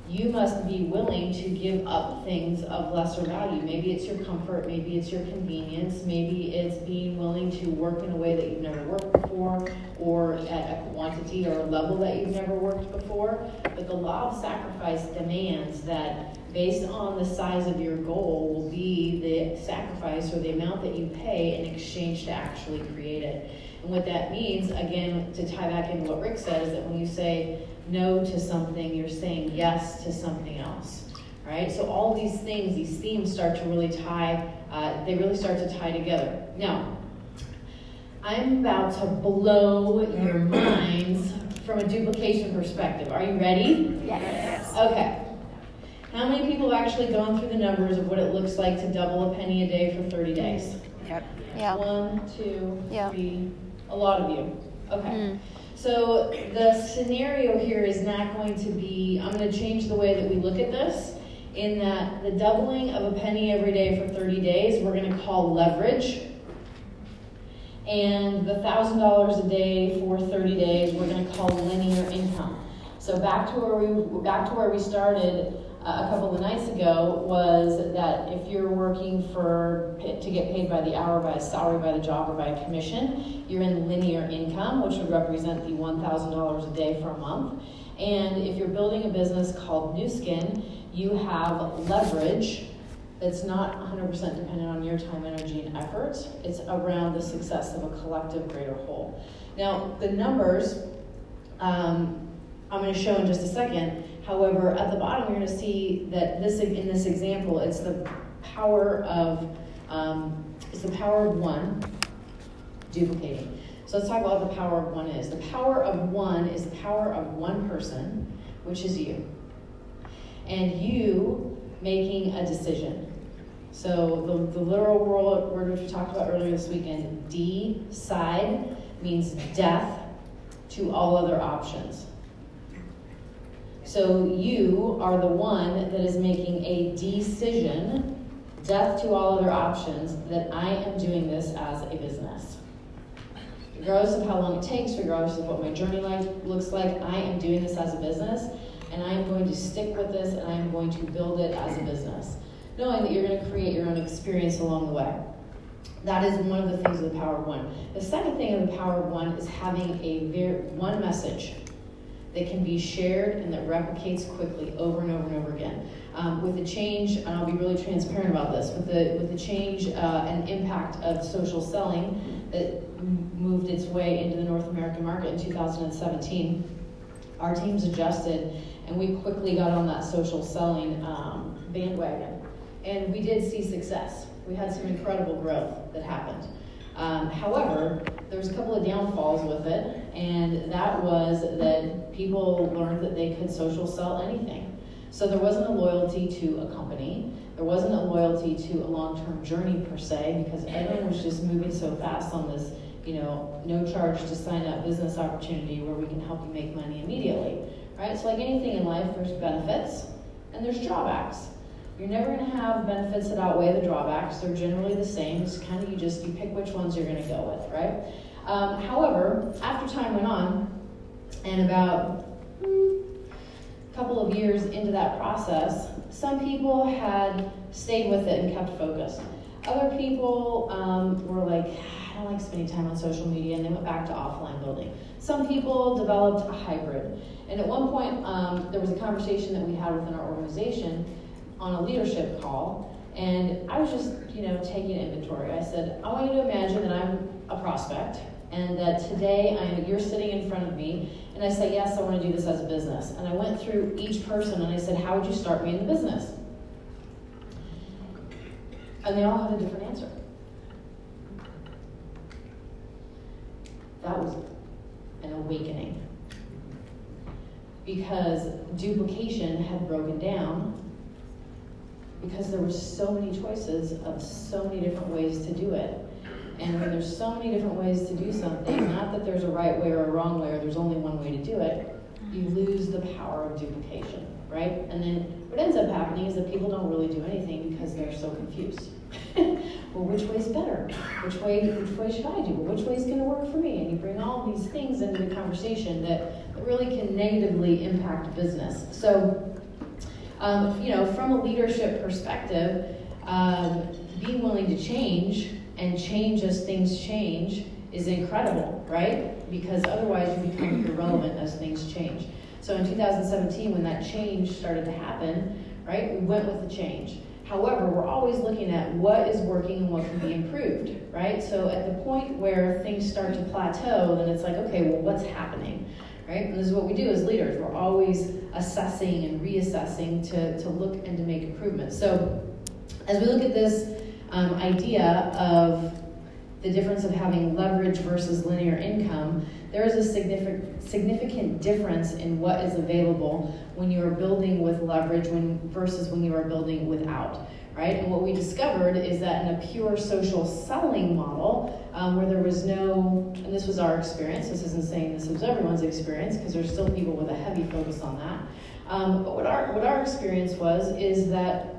you 0.08 0.30
must 0.30 0.66
be 0.66 0.84
willing 0.84 1.34
to 1.34 1.50
give 1.50 1.86
up 1.86 2.24
things 2.24 2.62
of 2.62 2.94
lesser 2.94 3.22
value. 3.22 3.60
Maybe 3.60 3.92
it's 3.92 4.06
your 4.06 4.24
comfort, 4.24 4.66
maybe 4.66 4.96
it's 4.96 5.12
your 5.12 5.20
convenience, 5.22 6.04
maybe 6.04 6.54
it's 6.54 6.78
being 6.86 7.18
willing 7.18 7.50
to 7.60 7.66
work 7.66 8.02
in 8.02 8.12
a 8.12 8.16
way 8.16 8.34
that 8.34 8.48
you've 8.48 8.62
never 8.62 8.82
worked 8.84 9.12
before, 9.12 9.68
or 9.98 10.34
at 10.34 10.78
a 10.78 10.90
quantity 10.92 11.46
or 11.46 11.58
a 11.58 11.64
level 11.64 11.98
that 11.98 12.16
you've 12.16 12.30
never 12.30 12.54
worked 12.54 12.90
before. 12.90 13.50
But 13.62 13.86
the 13.86 13.94
law 13.94 14.30
of 14.30 14.40
sacrifice 14.40 15.04
demands 15.06 15.82
that 15.82 16.38
based 16.52 16.88
on 16.88 17.18
the 17.18 17.24
size 17.24 17.66
of 17.66 17.80
your 17.80 17.96
goal, 17.96 18.54
will 18.54 18.70
be 18.70 19.20
the 19.20 19.62
sacrifice 19.62 20.32
or 20.32 20.38
the 20.38 20.50
amount 20.50 20.82
that 20.82 20.94
you 20.94 21.06
pay 21.06 21.58
in 21.58 21.74
exchange 21.74 22.24
to 22.24 22.30
actually 22.30 22.80
create 22.94 23.22
it. 23.22 23.50
And 23.82 23.90
what 23.90 24.04
that 24.06 24.30
means, 24.32 24.70
again, 24.70 25.32
to 25.34 25.50
tie 25.50 25.68
back 25.68 25.90
into 25.90 26.10
what 26.10 26.20
Rick 26.20 26.38
said, 26.38 26.62
is 26.66 26.72
that 26.72 26.84
when 26.84 26.98
you 26.98 27.06
say 27.06 27.66
no 27.88 28.24
to 28.24 28.40
something, 28.40 28.94
you're 28.94 29.08
saying 29.08 29.52
yes 29.52 30.02
to 30.04 30.12
something 30.12 30.58
else. 30.58 31.04
Right? 31.46 31.72
So 31.72 31.86
all 31.86 32.14
these 32.14 32.40
things, 32.40 32.74
these 32.74 32.98
themes 32.98 33.32
start 33.32 33.56
to 33.56 33.64
really 33.64 33.88
tie, 33.88 34.52
uh, 34.70 35.02
they 35.04 35.14
really 35.14 35.36
start 35.36 35.58
to 35.58 35.78
tie 35.78 35.92
together. 35.92 36.46
Now, 36.58 36.98
I'm 38.22 38.58
about 38.58 38.92
to 39.00 39.06
blow 39.06 40.02
your 40.02 40.34
minds 40.34 41.32
from 41.64 41.78
a 41.78 41.88
duplication 41.88 42.54
perspective. 42.54 43.10
Are 43.12 43.22
you 43.22 43.38
ready? 43.38 43.98
Yes. 44.04 44.70
Okay. 44.76 45.24
How 46.12 46.28
many 46.28 46.50
people 46.50 46.70
have 46.70 46.86
actually 46.86 47.12
gone 47.12 47.38
through 47.38 47.48
the 47.48 47.58
numbers 47.58 47.96
of 47.96 48.08
what 48.08 48.18
it 48.18 48.34
looks 48.34 48.58
like 48.58 48.76
to 48.80 48.92
double 48.92 49.32
a 49.32 49.34
penny 49.34 49.62
a 49.62 49.66
day 49.66 49.96
for 49.96 50.10
30 50.10 50.34
days? 50.34 50.76
Yep. 51.06 51.24
Yeah. 51.56 51.74
One, 51.76 52.22
two, 52.36 52.82
Yeah. 52.90 53.10
three, 53.10 53.50
a 53.90 53.96
lot 53.96 54.20
of 54.20 54.30
you. 54.30 54.60
Okay. 54.90 55.08
Mm. 55.08 55.38
So 55.74 56.30
the 56.54 56.80
scenario 56.82 57.56
here 57.58 57.84
is 57.84 58.00
not 58.02 58.34
going 58.34 58.56
to 58.64 58.70
be, 58.70 59.20
I'm 59.22 59.36
going 59.36 59.50
to 59.50 59.56
change 59.56 59.86
the 59.86 59.94
way 59.94 60.14
that 60.14 60.28
we 60.28 60.36
look 60.36 60.58
at 60.58 60.72
this 60.72 61.14
in 61.54 61.78
that 61.78 62.22
the 62.22 62.32
doubling 62.32 62.90
of 62.90 63.12
a 63.12 63.20
penny 63.20 63.52
every 63.52 63.72
day 63.72 63.98
for 63.98 64.12
30 64.12 64.40
days, 64.40 64.82
we're 64.82 64.92
going 64.92 65.12
to 65.12 65.18
call 65.24 65.52
leverage. 65.52 66.22
And 67.86 68.46
the 68.46 68.54
$1,000 68.54 69.46
a 69.46 69.48
day 69.48 69.98
for 70.00 70.20
30 70.20 70.54
days, 70.56 70.94
we're 70.94 71.08
going 71.08 71.26
to 71.26 71.32
call 71.34 71.48
linear 71.48 72.08
income. 72.10 72.64
So 72.98 73.18
back 73.18 73.48
to 73.54 73.60
where 73.60 73.76
we 73.76 74.22
back 74.22 74.48
to 74.48 74.54
where 74.54 74.68
we 74.68 74.78
started 74.78 75.64
uh, 75.88 76.06
a 76.06 76.10
couple 76.10 76.34
of 76.34 76.40
nights 76.42 76.68
ago 76.68 77.22
was 77.24 77.78
that 77.94 78.30
if 78.30 78.46
you're 78.46 78.68
working 78.68 79.26
for 79.32 79.96
to 80.02 80.30
get 80.30 80.52
paid 80.52 80.68
by 80.68 80.82
the 80.82 80.94
hour, 80.94 81.18
by 81.18 81.32
a 81.32 81.40
salary, 81.40 81.78
by 81.78 81.92
the 81.92 82.04
job, 82.04 82.28
or 82.28 82.34
by 82.34 82.48
a 82.48 82.64
commission, 82.64 83.42
you're 83.48 83.62
in 83.62 83.88
linear 83.88 84.28
income, 84.30 84.86
which 84.86 84.98
would 84.98 85.10
represent 85.10 85.64
the 85.64 85.70
$1,000 85.70 86.72
a 86.72 86.76
day 86.76 87.00
for 87.00 87.08
a 87.08 87.16
month. 87.16 87.62
And 87.98 88.36
if 88.36 88.58
you're 88.58 88.68
building 88.68 89.04
a 89.04 89.08
business 89.08 89.56
called 89.64 89.96
Nu 89.96 90.10
Skin, 90.10 90.62
you 90.92 91.16
have 91.16 91.78
leverage 91.88 92.66
that's 93.18 93.44
not 93.44 93.74
100% 93.90 94.10
dependent 94.12 94.68
on 94.68 94.84
your 94.84 94.98
time, 94.98 95.24
energy, 95.24 95.62
and 95.62 95.74
effort. 95.74 96.18
It's 96.44 96.60
around 96.68 97.14
the 97.14 97.22
success 97.22 97.74
of 97.74 97.84
a 97.84 98.00
collective 98.00 98.46
greater 98.48 98.74
whole. 98.74 99.24
Now, 99.56 99.96
the 100.00 100.10
numbers 100.10 100.84
um, 101.60 102.28
I'm 102.70 102.82
going 102.82 102.92
to 102.92 103.00
show 103.00 103.16
in 103.16 103.26
just 103.26 103.40
a 103.40 103.48
second. 103.48 104.04
However, 104.28 104.72
at 104.72 104.90
the 104.90 104.98
bottom, 104.98 105.32
you're 105.32 105.40
going 105.40 105.48
to 105.48 105.58
see 105.58 106.06
that 106.10 106.42
this 106.42 106.60
in 106.60 106.86
this 106.86 107.06
example, 107.06 107.60
it's 107.60 107.80
the 107.80 108.06
power 108.42 109.02
of 109.04 109.56
um, 109.88 110.44
it's 110.70 110.82
the 110.82 110.92
power 110.92 111.28
of 111.28 111.38
one 111.38 111.82
duplicating. 112.92 113.58
So 113.86 113.96
let's 113.96 114.10
talk 114.10 114.20
about 114.20 114.42
what 114.42 114.50
the 114.50 114.54
power 114.54 114.86
of 114.86 114.92
one 114.92 115.06
is. 115.06 115.30
The 115.30 115.38
power 115.48 115.82
of 115.82 116.10
one 116.10 116.46
is 116.48 116.66
the 116.66 116.76
power 116.76 117.14
of 117.14 117.32
one 117.36 117.70
person, 117.70 118.30
which 118.64 118.84
is 118.84 118.98
you, 118.98 119.26
and 120.46 120.78
you 120.78 121.56
making 121.80 122.34
a 122.34 122.44
decision. 122.44 123.10
So 123.72 124.26
the, 124.26 124.58
the 124.58 124.62
literal 124.62 125.06
word 125.06 125.70
which 125.70 125.80
we 125.80 125.88
talked 125.88 126.14
about 126.14 126.28
earlier 126.28 126.50
this 126.50 126.68
weekend, 126.68 127.30
decide 127.30 128.76
means 129.00 129.32
death 129.56 130.00
to 130.70 130.92
all 130.92 131.16
other 131.16 131.40
options. 131.40 132.04
So 133.88 134.26
you 134.26 134.98
are 135.00 135.18
the 135.18 135.26
one 135.26 135.90
that 135.90 136.00
is 136.00 136.18
making 136.18 136.62
a 136.62 136.94
decision, 136.94 138.22
death 138.64 139.00
to 139.00 139.14
all 139.14 139.38
other 139.38 139.50
options, 139.50 140.14
that 140.28 140.54
I 140.54 140.74
am 140.74 140.98
doing 140.98 141.26
this 141.26 141.54
as 141.56 141.80
a 141.84 141.96
business. 141.96 142.58
Regardless 143.78 144.16
of 144.16 144.28
how 144.28 144.40
long 144.40 144.58
it 144.58 144.62
takes, 144.62 144.92
regardless 144.98 145.38
of 145.38 145.46
what 145.46 145.62
my 145.62 145.72
journey 145.72 146.00
life 146.00 146.28
looks 146.44 146.70
like, 146.70 147.00
I 147.00 147.16
am 147.16 147.38
doing 147.38 147.62
this 147.62 147.78
as 147.78 147.94
a 147.94 147.96
business, 147.96 148.54
and 148.92 149.02
I 149.02 149.14
am 149.14 149.26
going 149.26 149.48
to 149.48 149.56
stick 149.56 149.96
with 149.96 150.12
this, 150.12 150.34
and 150.34 150.46
I 150.46 150.56
am 150.56 150.70
going 150.70 150.90
to 150.90 151.04
build 151.10 151.40
it 151.40 151.54
as 151.54 151.78
a 151.78 151.80
business, 151.80 152.36
knowing 152.76 153.04
that 153.04 153.10
you're 153.10 153.26
going 153.26 153.42
to 153.42 153.50
create 153.50 153.72
your 153.72 153.86
own 153.86 153.96
experience 153.96 154.60
along 154.60 154.88
the 154.88 154.92
way. 154.92 155.18
That 156.04 156.24
is 156.24 156.36
one 156.40 156.62
of 156.62 156.70
the 156.70 156.76
things 156.76 157.00
of 157.00 157.10
the 157.10 157.18
power 157.18 157.36
of 157.36 157.46
one. 157.46 157.74
The 157.94 158.02
second 158.02 158.36
thing 158.36 158.52
of 158.52 158.70
the 158.70 158.76
power 158.76 159.02
of 159.02 159.06
one 159.06 159.28
is 159.28 159.48
having 159.48 159.98
a 160.04 160.26
very, 160.26 160.60
one 160.72 161.00
message 161.00 161.54
that 162.38 162.50
can 162.50 162.62
be 162.62 162.78
shared 162.78 163.36
and 163.36 163.52
that 163.52 163.66
replicates 163.66 164.28
quickly 164.36 164.74
over 164.78 165.00
and 165.00 165.10
over 165.10 165.26
and 165.28 165.36
over 165.36 165.54
again. 165.54 165.88
Um, 166.14 166.42
with 166.42 166.56
the 166.56 166.64
change, 166.64 167.16
and 167.16 167.28
I'll 167.28 167.46
be 167.46 167.52
really 167.52 167.82
transparent 167.82 168.30
about 168.30 168.52
this, 168.52 168.70
with 168.70 168.86
the 168.86 169.16
with 169.18 169.30
the 169.30 169.38
change 169.38 169.88
uh, 169.88 170.26
and 170.26 170.48
impact 170.48 170.96
of 170.96 171.24
social 171.24 171.60
selling 171.60 172.48
that 172.50 172.82
moved 173.34 173.68
its 173.68 173.84
way 173.84 174.24
into 174.24 174.36
the 174.36 174.42
North 174.42 174.66
American 174.68 175.04
market 175.04 175.28
in 175.28 175.38
2017, 175.38 176.64
our 177.38 177.54
teams 177.54 177.84
adjusted 177.84 178.60
and 178.88 178.96
we 178.96 179.20
quickly 179.20 179.54
got 179.54 179.70
on 179.70 179.86
that 179.86 180.02
social 180.02 180.42
selling 180.42 181.04
um, 181.04 181.58
bandwagon, 181.72 182.40
and 182.84 183.12
we 183.12 183.20
did 183.20 183.48
see 183.48 183.62
success. 183.62 184.26
We 184.46 184.54
had 184.54 184.72
some 184.72 184.86
incredible 184.86 185.36
growth 185.36 185.92
that 185.92 186.02
happened. 186.02 186.48
Um, 186.98 187.30
however, 187.30 188.02
there 188.28 188.38
was 188.38 188.50
a 188.50 188.54
couple 188.54 188.74
of 188.74 188.84
downfalls 188.84 189.44
with 189.46 189.66
it, 189.72 190.04
and 190.14 190.70
that 190.72 191.02
was 191.02 191.42
that 191.42 192.12
people 192.12 192.70
learned 192.74 193.04
that 193.04 193.14
they 193.14 193.34
could 193.34 193.50
social 193.50 193.86
sell 193.86 194.20
anything. 194.20 194.76
So 195.12 195.28
there 195.28 195.38
wasn't 195.38 195.68
a 195.68 195.72
loyalty 195.72 196.26
to 196.40 196.62
a 196.62 196.74
company. 196.74 197.32
There 197.54 197.64
wasn't 197.64 197.94
a 197.94 198.00
loyalty 198.00 198.56
to 198.68 198.78
a 198.84 198.88
long-term 198.88 199.44
journey 199.44 199.86
per 199.88 199.96
se, 199.96 200.42
because 200.44 200.64
everyone 200.66 201.10
was 201.12 201.22
just 201.22 201.44
moving 201.44 201.72
so 201.72 201.94
fast 201.96 202.34
on 202.34 202.50
this, 202.50 202.72
you 203.06 203.14
know, 203.14 203.62
no 203.64 203.90
charge 203.90 204.20
to 204.20 204.34
sign 204.34 204.66
up 204.66 204.84
business 204.84 205.18
opportunity 205.18 205.80
where 205.80 205.94
we 205.94 206.06
can 206.08 206.20
help 206.20 206.44
you 206.46 206.52
make 206.52 206.74
money 206.74 207.02
immediately, 207.02 207.60
right? 207.96 208.18
So 208.18 208.26
like 208.26 208.40
anything 208.40 208.76
in 208.76 208.84
life, 208.84 209.06
there's 209.14 209.30
benefits 209.40 210.06
and 210.52 210.64
there's 210.66 210.84
drawbacks. 210.84 211.48
You're 211.98 212.08
never 212.08 212.36
going 212.36 212.48
to 212.48 212.56
have 212.56 212.86
benefits 212.86 213.28
that 213.28 213.38
outweigh 213.38 213.72
the 213.72 213.84
drawbacks. 213.84 214.36
They're 214.38 214.54
generally 214.54 214.94
the 214.94 215.04
same. 215.04 215.42
It's 215.42 215.58
kind 215.58 215.82
of 215.82 215.90
you 215.90 215.96
just 215.96 216.24
you 216.24 216.32
pick 216.32 216.54
which 216.54 216.70
ones 216.70 216.96
you're 216.96 217.04
going 217.04 217.20
to 217.20 217.28
go 217.28 217.42
with, 217.42 217.72
right? 217.72 218.04
Um, 218.46 218.80
however, 218.82 219.52
after 219.62 219.92
time 219.92 220.14
went 220.14 220.28
on, 220.28 220.72
and 221.44 221.62
about 221.62 222.24
a 222.62 223.94
couple 223.96 224.24
of 224.24 224.34
years 224.34 224.64
into 224.66 224.92
that 224.92 225.18
process, 225.18 225.88
some 226.10 226.38
people 226.38 226.86
had 226.86 227.50
stayed 227.72 228.10
with 228.10 228.28
it 228.28 228.44
and 228.44 228.54
kept 228.54 228.78
focused. 228.78 229.20
Other 229.66 229.96
people 229.96 230.68
um, 230.70 231.26
were 231.26 231.44
like, 231.44 231.66
I 231.66 232.22
don't 232.22 232.32
like 232.32 232.40
spending 232.40 232.68
time 232.68 232.86
on 232.86 232.96
social 232.96 233.26
media, 233.26 233.56
and 233.56 233.64
they 233.64 233.70
went 233.70 233.84
back 233.84 234.06
to 234.06 234.12
offline 234.12 234.62
building. 234.62 234.96
Some 235.18 235.48
people 235.48 235.98
developed 235.98 236.48
a 236.48 236.52
hybrid. 236.52 237.20
And 237.48 237.60
at 237.60 237.66
one 237.66 237.88
point, 237.88 238.24
um, 238.24 238.68
there 238.70 238.80
was 238.80 238.90
a 238.90 238.96
conversation 238.96 239.52
that 239.54 239.66
we 239.66 239.74
had 239.74 239.94
within 239.94 240.14
our 240.14 240.28
organization 240.30 241.04
on 241.60 241.74
a 241.74 241.82
leadership 241.82 242.40
call, 242.40 242.96
and 243.14 243.68
I 243.70 243.80
was 243.80 243.90
just, 243.90 244.14
you 244.30 244.42
know, 244.42 244.60
taking 244.62 244.98
inventory. 244.98 245.50
I 245.52 245.62
said, 245.62 246.00
I 246.04 246.12
want 246.12 246.26
you 246.26 246.40
to 246.40 246.48
imagine 246.48 246.82
that 246.82 246.92
I'm 246.92 247.28
a 247.48 247.60
prospect, 247.60 248.18
and 248.52 248.78
that 248.78 249.08
today 249.08 249.56
I'm, 249.60 249.84
you're 249.84 250.00
sitting 250.00 250.30
in 250.30 250.48
front 250.48 250.68
of 250.68 250.76
me, 250.76 251.10
and 251.34 251.46
I 251.46 251.50
say, 251.50 251.72
yes, 251.72 251.96
I 251.98 252.02
want 252.02 252.20
to 252.20 252.26
do 252.26 252.32
this 252.34 252.46
as 252.46 252.60
a 252.60 252.64
business. 252.64 253.12
And 253.12 253.28
I 253.28 253.32
went 253.32 253.60
through 253.60 253.94
each 253.96 254.26
person 254.26 254.60
and 254.60 254.74
I 254.74 254.76
said, 254.76 254.96
how 255.00 255.16
would 255.16 255.24
you 255.24 255.32
start 255.32 255.62
me 255.62 255.70
in 255.70 255.86
the 255.86 255.92
business? 255.92 256.32
And 259.04 259.16
they 259.16 259.22
all 259.22 259.38
had 259.38 259.52
a 259.52 259.62
different 259.62 259.84
answer. 259.84 260.10
That 264.02 264.18
was 264.18 264.34
an 265.22 265.32
awakening. 265.32 266.04
Because 267.86 268.48
duplication 268.74 269.62
had 269.62 269.86
broken 269.86 270.18
down 270.18 270.87
because 272.20 272.50
there 272.50 272.60
were 272.60 272.72
so 272.72 273.12
many 273.12 273.38
choices 273.40 273.92
of 274.04 274.22
so 274.22 274.64
many 274.64 274.80
different 274.80 275.08
ways 275.08 275.46
to 275.46 275.52
do 275.52 275.74
it. 275.74 276.04
And 276.58 276.80
when 276.80 276.90
there's 276.90 277.16
so 277.16 277.34
many 277.34 277.52
different 277.52 277.74
ways 277.74 278.08
to 278.08 278.14
do 278.14 278.32
something, 278.32 278.92
not 278.92 279.12
that 279.12 279.24
there's 279.24 279.44
a 279.44 279.48
right 279.48 279.80
way 279.80 279.92
or 279.92 280.04
a 280.04 280.10
wrong 280.10 280.40
way 280.40 280.50
or 280.50 280.58
there's 280.58 280.76
only 280.76 280.96
one 280.96 281.20
way 281.20 281.30
to 281.30 281.44
do 281.44 281.60
it, 281.60 281.94
you 282.32 282.48
lose 282.48 282.88
the 282.88 283.00
power 283.16 283.44
of 283.44 283.60
duplication, 283.60 284.26
right? 284.50 284.72
And 284.90 285.02
then 285.02 285.20
what 285.48 285.60
ends 285.60 285.76
up 285.76 285.88
happening 285.88 286.26
is 286.26 286.34
that 286.34 286.50
people 286.50 286.68
don't 286.68 286.90
really 286.90 287.06
do 287.06 287.24
anything 287.24 287.70
because 287.70 287.94
they're 287.94 288.12
so 288.12 288.30
confused. 288.30 288.90
well, 289.36 290.04
which 290.04 290.22
way's 290.22 290.48
better? 290.48 290.90
Which 291.24 291.36
way, 291.36 291.70
which 291.70 291.96
way 291.96 292.10
should 292.10 292.26
I 292.26 292.42
do? 292.42 292.54
Well, 292.54 292.74
which 292.74 292.84
way's 292.84 293.04
going 293.04 293.18
to 293.18 293.24
work 293.24 293.50
for 293.50 293.58
me? 293.58 293.78
And 293.78 293.90
you 293.92 293.96
bring 293.96 294.20
all 294.20 294.52
these 294.52 294.66
things 294.68 295.00
into 295.00 295.24
the 295.24 295.34
conversation 295.34 296.02
that 296.02 296.44
really 296.56 296.86
can 296.86 297.16
negatively 297.16 297.84
impact 297.84 298.34
business. 298.34 298.84
So 298.90 299.57
um, 300.40 300.80
you 300.82 300.90
know, 300.90 301.10
from 301.12 301.32
a 301.32 301.42
leadership 301.42 302.02
perspective, 302.02 302.96
um, 303.24 303.88
being 304.20 304.42
willing 304.42 304.66
to 304.66 304.82
change 304.82 305.50
and 305.76 306.00
change 306.00 306.42
as 306.42 306.64
things 306.64 307.00
change 307.00 307.66
is 307.92 308.06
incredible, 308.06 308.84
right? 308.88 309.48
Because 309.50 309.84
otherwise 309.84 310.28
you 310.38 310.50
become 310.50 310.86
irrelevant 310.86 311.38
as 311.38 311.56
things 311.56 311.92
change. 311.92 312.26
So 312.60 312.74
in 312.76 312.84
2017, 312.84 313.72
when 313.72 313.84
that 313.84 314.04
change 314.04 314.50
started 314.50 314.84
to 314.84 314.92
happen, 314.92 315.64
right? 315.86 316.20
We 316.20 316.26
went 316.26 316.44
with 316.46 316.68
the 316.68 316.74
change. 316.74 317.20
However, 317.44 317.86
we're 317.86 318.06
always 318.06 318.38
looking 318.40 318.70
at 318.72 318.92
what 318.92 319.26
is 319.28 319.40
working 319.40 319.78
and 319.78 319.90
what 319.90 320.04
can 320.04 320.18
be 320.18 320.34
improved, 320.34 320.90
right? 321.12 321.42
So 321.42 321.70
at 321.70 321.86
the 321.86 322.02
point 322.04 322.36
where 322.36 322.80
things 322.82 323.10
start 323.10 323.32
to 323.34 323.42
plateau, 323.44 324.16
then 324.16 324.28
it's 324.28 324.42
like, 324.42 324.56
okay, 324.56 324.82
well, 324.82 325.00
what's 325.00 325.24
happening, 325.24 325.88
right? 326.28 326.44
And 326.46 326.54
this 326.54 326.66
is 326.66 326.72
what 326.74 326.84
we 326.84 326.92
do 326.92 327.08
as 327.08 327.24
leaders. 327.24 327.58
We're 327.58 327.74
always 327.74 328.32
assessing 328.54 329.24
and 329.24 329.40
reassessing 329.40 330.28
to, 330.30 330.60
to 330.62 330.68
look 330.68 331.06
and 331.06 331.16
to 331.16 331.22
make 331.24 331.42
improvements. 331.42 331.98
So 331.98 332.44
as 333.06 333.20
we 333.20 333.26
look 333.26 333.42
at 333.42 333.54
this 333.54 334.02
um, 334.30 334.54
idea 334.54 335.32
of 335.38 335.94
the 336.60 336.70
difference 336.70 337.04
of 337.04 337.12
having 337.12 337.54
leverage 337.54 337.98
versus 337.98 338.44
linear 338.44 338.76
income, 338.76 339.46
there 339.72 339.84
is 339.84 339.94
a 339.94 340.04
significant, 340.04 340.82
significant 340.82 341.62
difference 341.62 342.14
in 342.14 342.38
what 342.40 342.60
is 342.60 342.74
available 342.74 343.58
when 343.74 343.90
you 343.90 344.04
are 344.04 344.10
building 344.10 344.60
with 344.60 344.82
leverage 344.82 345.28
when, 345.28 345.58
versus 345.70 346.08
when 346.08 346.22
you 346.22 346.34
are 346.34 346.44
building 346.44 346.88
without. 346.88 347.48
Right? 347.78 347.94
And 347.94 348.10
what 348.10 348.22
we 348.22 348.32
discovered 348.32 348.96
is 348.96 349.20
that 349.20 349.46
in 349.46 349.54
a 349.54 349.66
pure 349.68 349.96
social 349.96 350.44
selling 350.44 351.14
model, 351.14 351.88
um, 351.94 352.16
where 352.16 352.26
there 352.26 352.42
was 352.42 352.64
no, 352.64 353.32
and 353.36 353.54
this 353.54 353.68
was 353.68 353.78
our 353.78 353.96
experience, 353.96 354.48
this 354.48 354.64
isn't 354.64 354.82
saying 354.82 355.16
this 355.16 355.28
was 355.28 355.44
everyone's 355.44 355.82
experience, 355.82 356.36
because 356.36 356.52
there's 356.52 356.72
still 356.72 356.90
people 356.90 357.12
with 357.12 357.30
a 357.30 357.36
heavy 357.36 357.62
focus 357.70 358.00
on 358.00 358.18
that. 358.18 358.40
Um, 358.88 359.22
but 359.22 359.36
what 359.36 359.46
our, 359.46 359.72
what 359.74 359.86
our 359.86 360.00
experience 360.02 360.54
was 360.54 360.88
is 360.96 361.30
that 361.30 361.76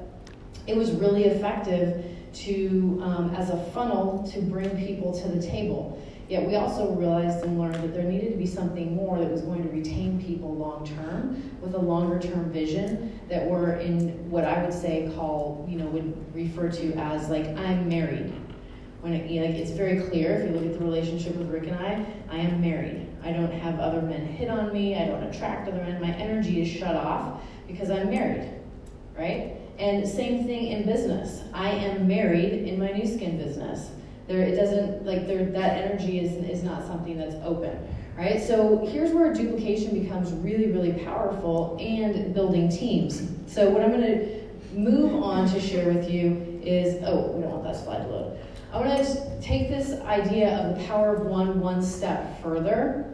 it 0.68 0.78
was 0.78 0.92
really 0.92 1.26
effective 1.26 2.06
to, 2.46 3.02
um, 3.04 3.36
as 3.36 3.50
a 3.50 3.62
funnel 3.74 4.26
to 4.32 4.42
bring 4.42 4.70
people 4.78 5.12
to 5.20 5.28
the 5.28 5.46
table. 5.46 6.02
Yet 6.30 6.48
we 6.48 6.56
also 6.56 6.94
realized 6.94 7.44
and 7.44 7.60
learned 7.60 7.74
that 7.74 7.92
there 7.92 8.04
needed 8.04 8.32
to 8.32 8.38
be 8.38 8.46
something 8.46 8.96
more 8.96 9.18
that 9.18 9.32
was 9.32 9.42
going 9.42 9.64
to 9.64 9.70
retain 9.70 10.24
people 10.24 10.56
long 10.56 10.86
term 10.86 11.58
with 11.60 11.74
a 11.74 11.80
longer 11.80 12.20
term 12.20 12.52
vision 12.52 13.20
that 13.30 13.50
were 13.50 13.78
in 13.78 14.30
what 14.30 14.46
I 14.46 14.64
would 14.64 14.74
say 14.74 15.12
call, 15.16 15.66
you 15.68 15.80
know, 15.80 15.88
would 15.88 16.36
refer 16.36 16.70
to 16.70 16.94
as 16.94 17.30
like, 17.30 17.48
I'm 17.58 17.90
married. 17.90 18.32
When 19.02 19.14
it, 19.14 19.24
like 19.24 19.56
it's 19.56 19.72
very 19.72 20.02
clear 20.02 20.34
if 20.34 20.50
you 20.50 20.56
look 20.56 20.72
at 20.72 20.78
the 20.78 20.86
relationship 20.86 21.36
with 21.36 21.50
Rick 21.50 21.64
and 21.64 21.78
I, 21.78 22.06
I 22.30 22.38
am 22.38 22.62
married. 22.62 23.08
I 23.24 23.32
don't 23.32 23.52
have 23.52 23.80
other 23.80 24.02
men 24.02 24.28
hit 24.28 24.50
on 24.50 24.72
me. 24.72 24.96
I 24.98 25.06
don't 25.06 25.24
attract 25.24 25.68
other 25.68 25.82
men. 25.82 26.00
My 26.00 26.12
energy 26.12 26.62
is 26.62 26.68
shut 26.68 26.96
off 26.96 27.42
because 27.68 27.90
I'm 27.90 28.12
married, 28.12 28.48
right? 29.18 29.56
And 29.80 30.08
same 30.08 30.46
thing 30.46 30.68
in 30.68 30.86
business. 30.86 31.42
I 31.54 31.70
am 31.72 32.08
married 32.08 32.68
in 32.68 32.78
my 32.78 32.92
Nu 32.92 33.08
Skin 33.08 33.38
business. 33.38 33.90
There, 34.30 34.42
it 34.42 34.56
doesn't 34.56 35.08
like 35.08 35.26
there 35.26 35.44
that 35.44 35.84
energy 35.84 36.20
is 36.20 36.34
is 36.48 36.64
not 36.64 36.86
something 36.86 37.18
that's 37.18 37.34
open, 37.44 37.76
right? 38.16 38.40
So 38.40 38.86
here's 38.86 39.12
where 39.12 39.34
duplication 39.34 40.00
becomes 40.00 40.32
really 40.32 40.72
really 40.72 40.94
powerful 41.04 41.76
and 41.82 42.32
building 42.32 42.70
teams. 42.70 43.28
So 43.48 43.72
what 43.72 43.82
I'm 43.82 43.90
going 43.90 44.04
to 44.04 44.40
move 44.72 45.24
on 45.24 45.50
to 45.50 45.60
share 45.60 45.92
with 45.92 46.12
you 46.12 46.62
is 46.64 47.04
oh 47.08 47.32
we 47.32 47.42
don't 47.42 47.54
want 47.54 47.64
that 47.64 47.76
slide 47.76 48.04
to 48.04 48.08
load. 48.08 48.40
I 48.72 48.80
want 48.80 49.04
to 49.04 49.42
take 49.42 49.68
this 49.68 50.00
idea 50.02 50.56
of 50.60 50.78
the 50.78 50.86
power 50.86 51.16
of 51.16 51.26
one 51.26 51.60
one 51.60 51.82
step 51.82 52.40
further, 52.44 53.12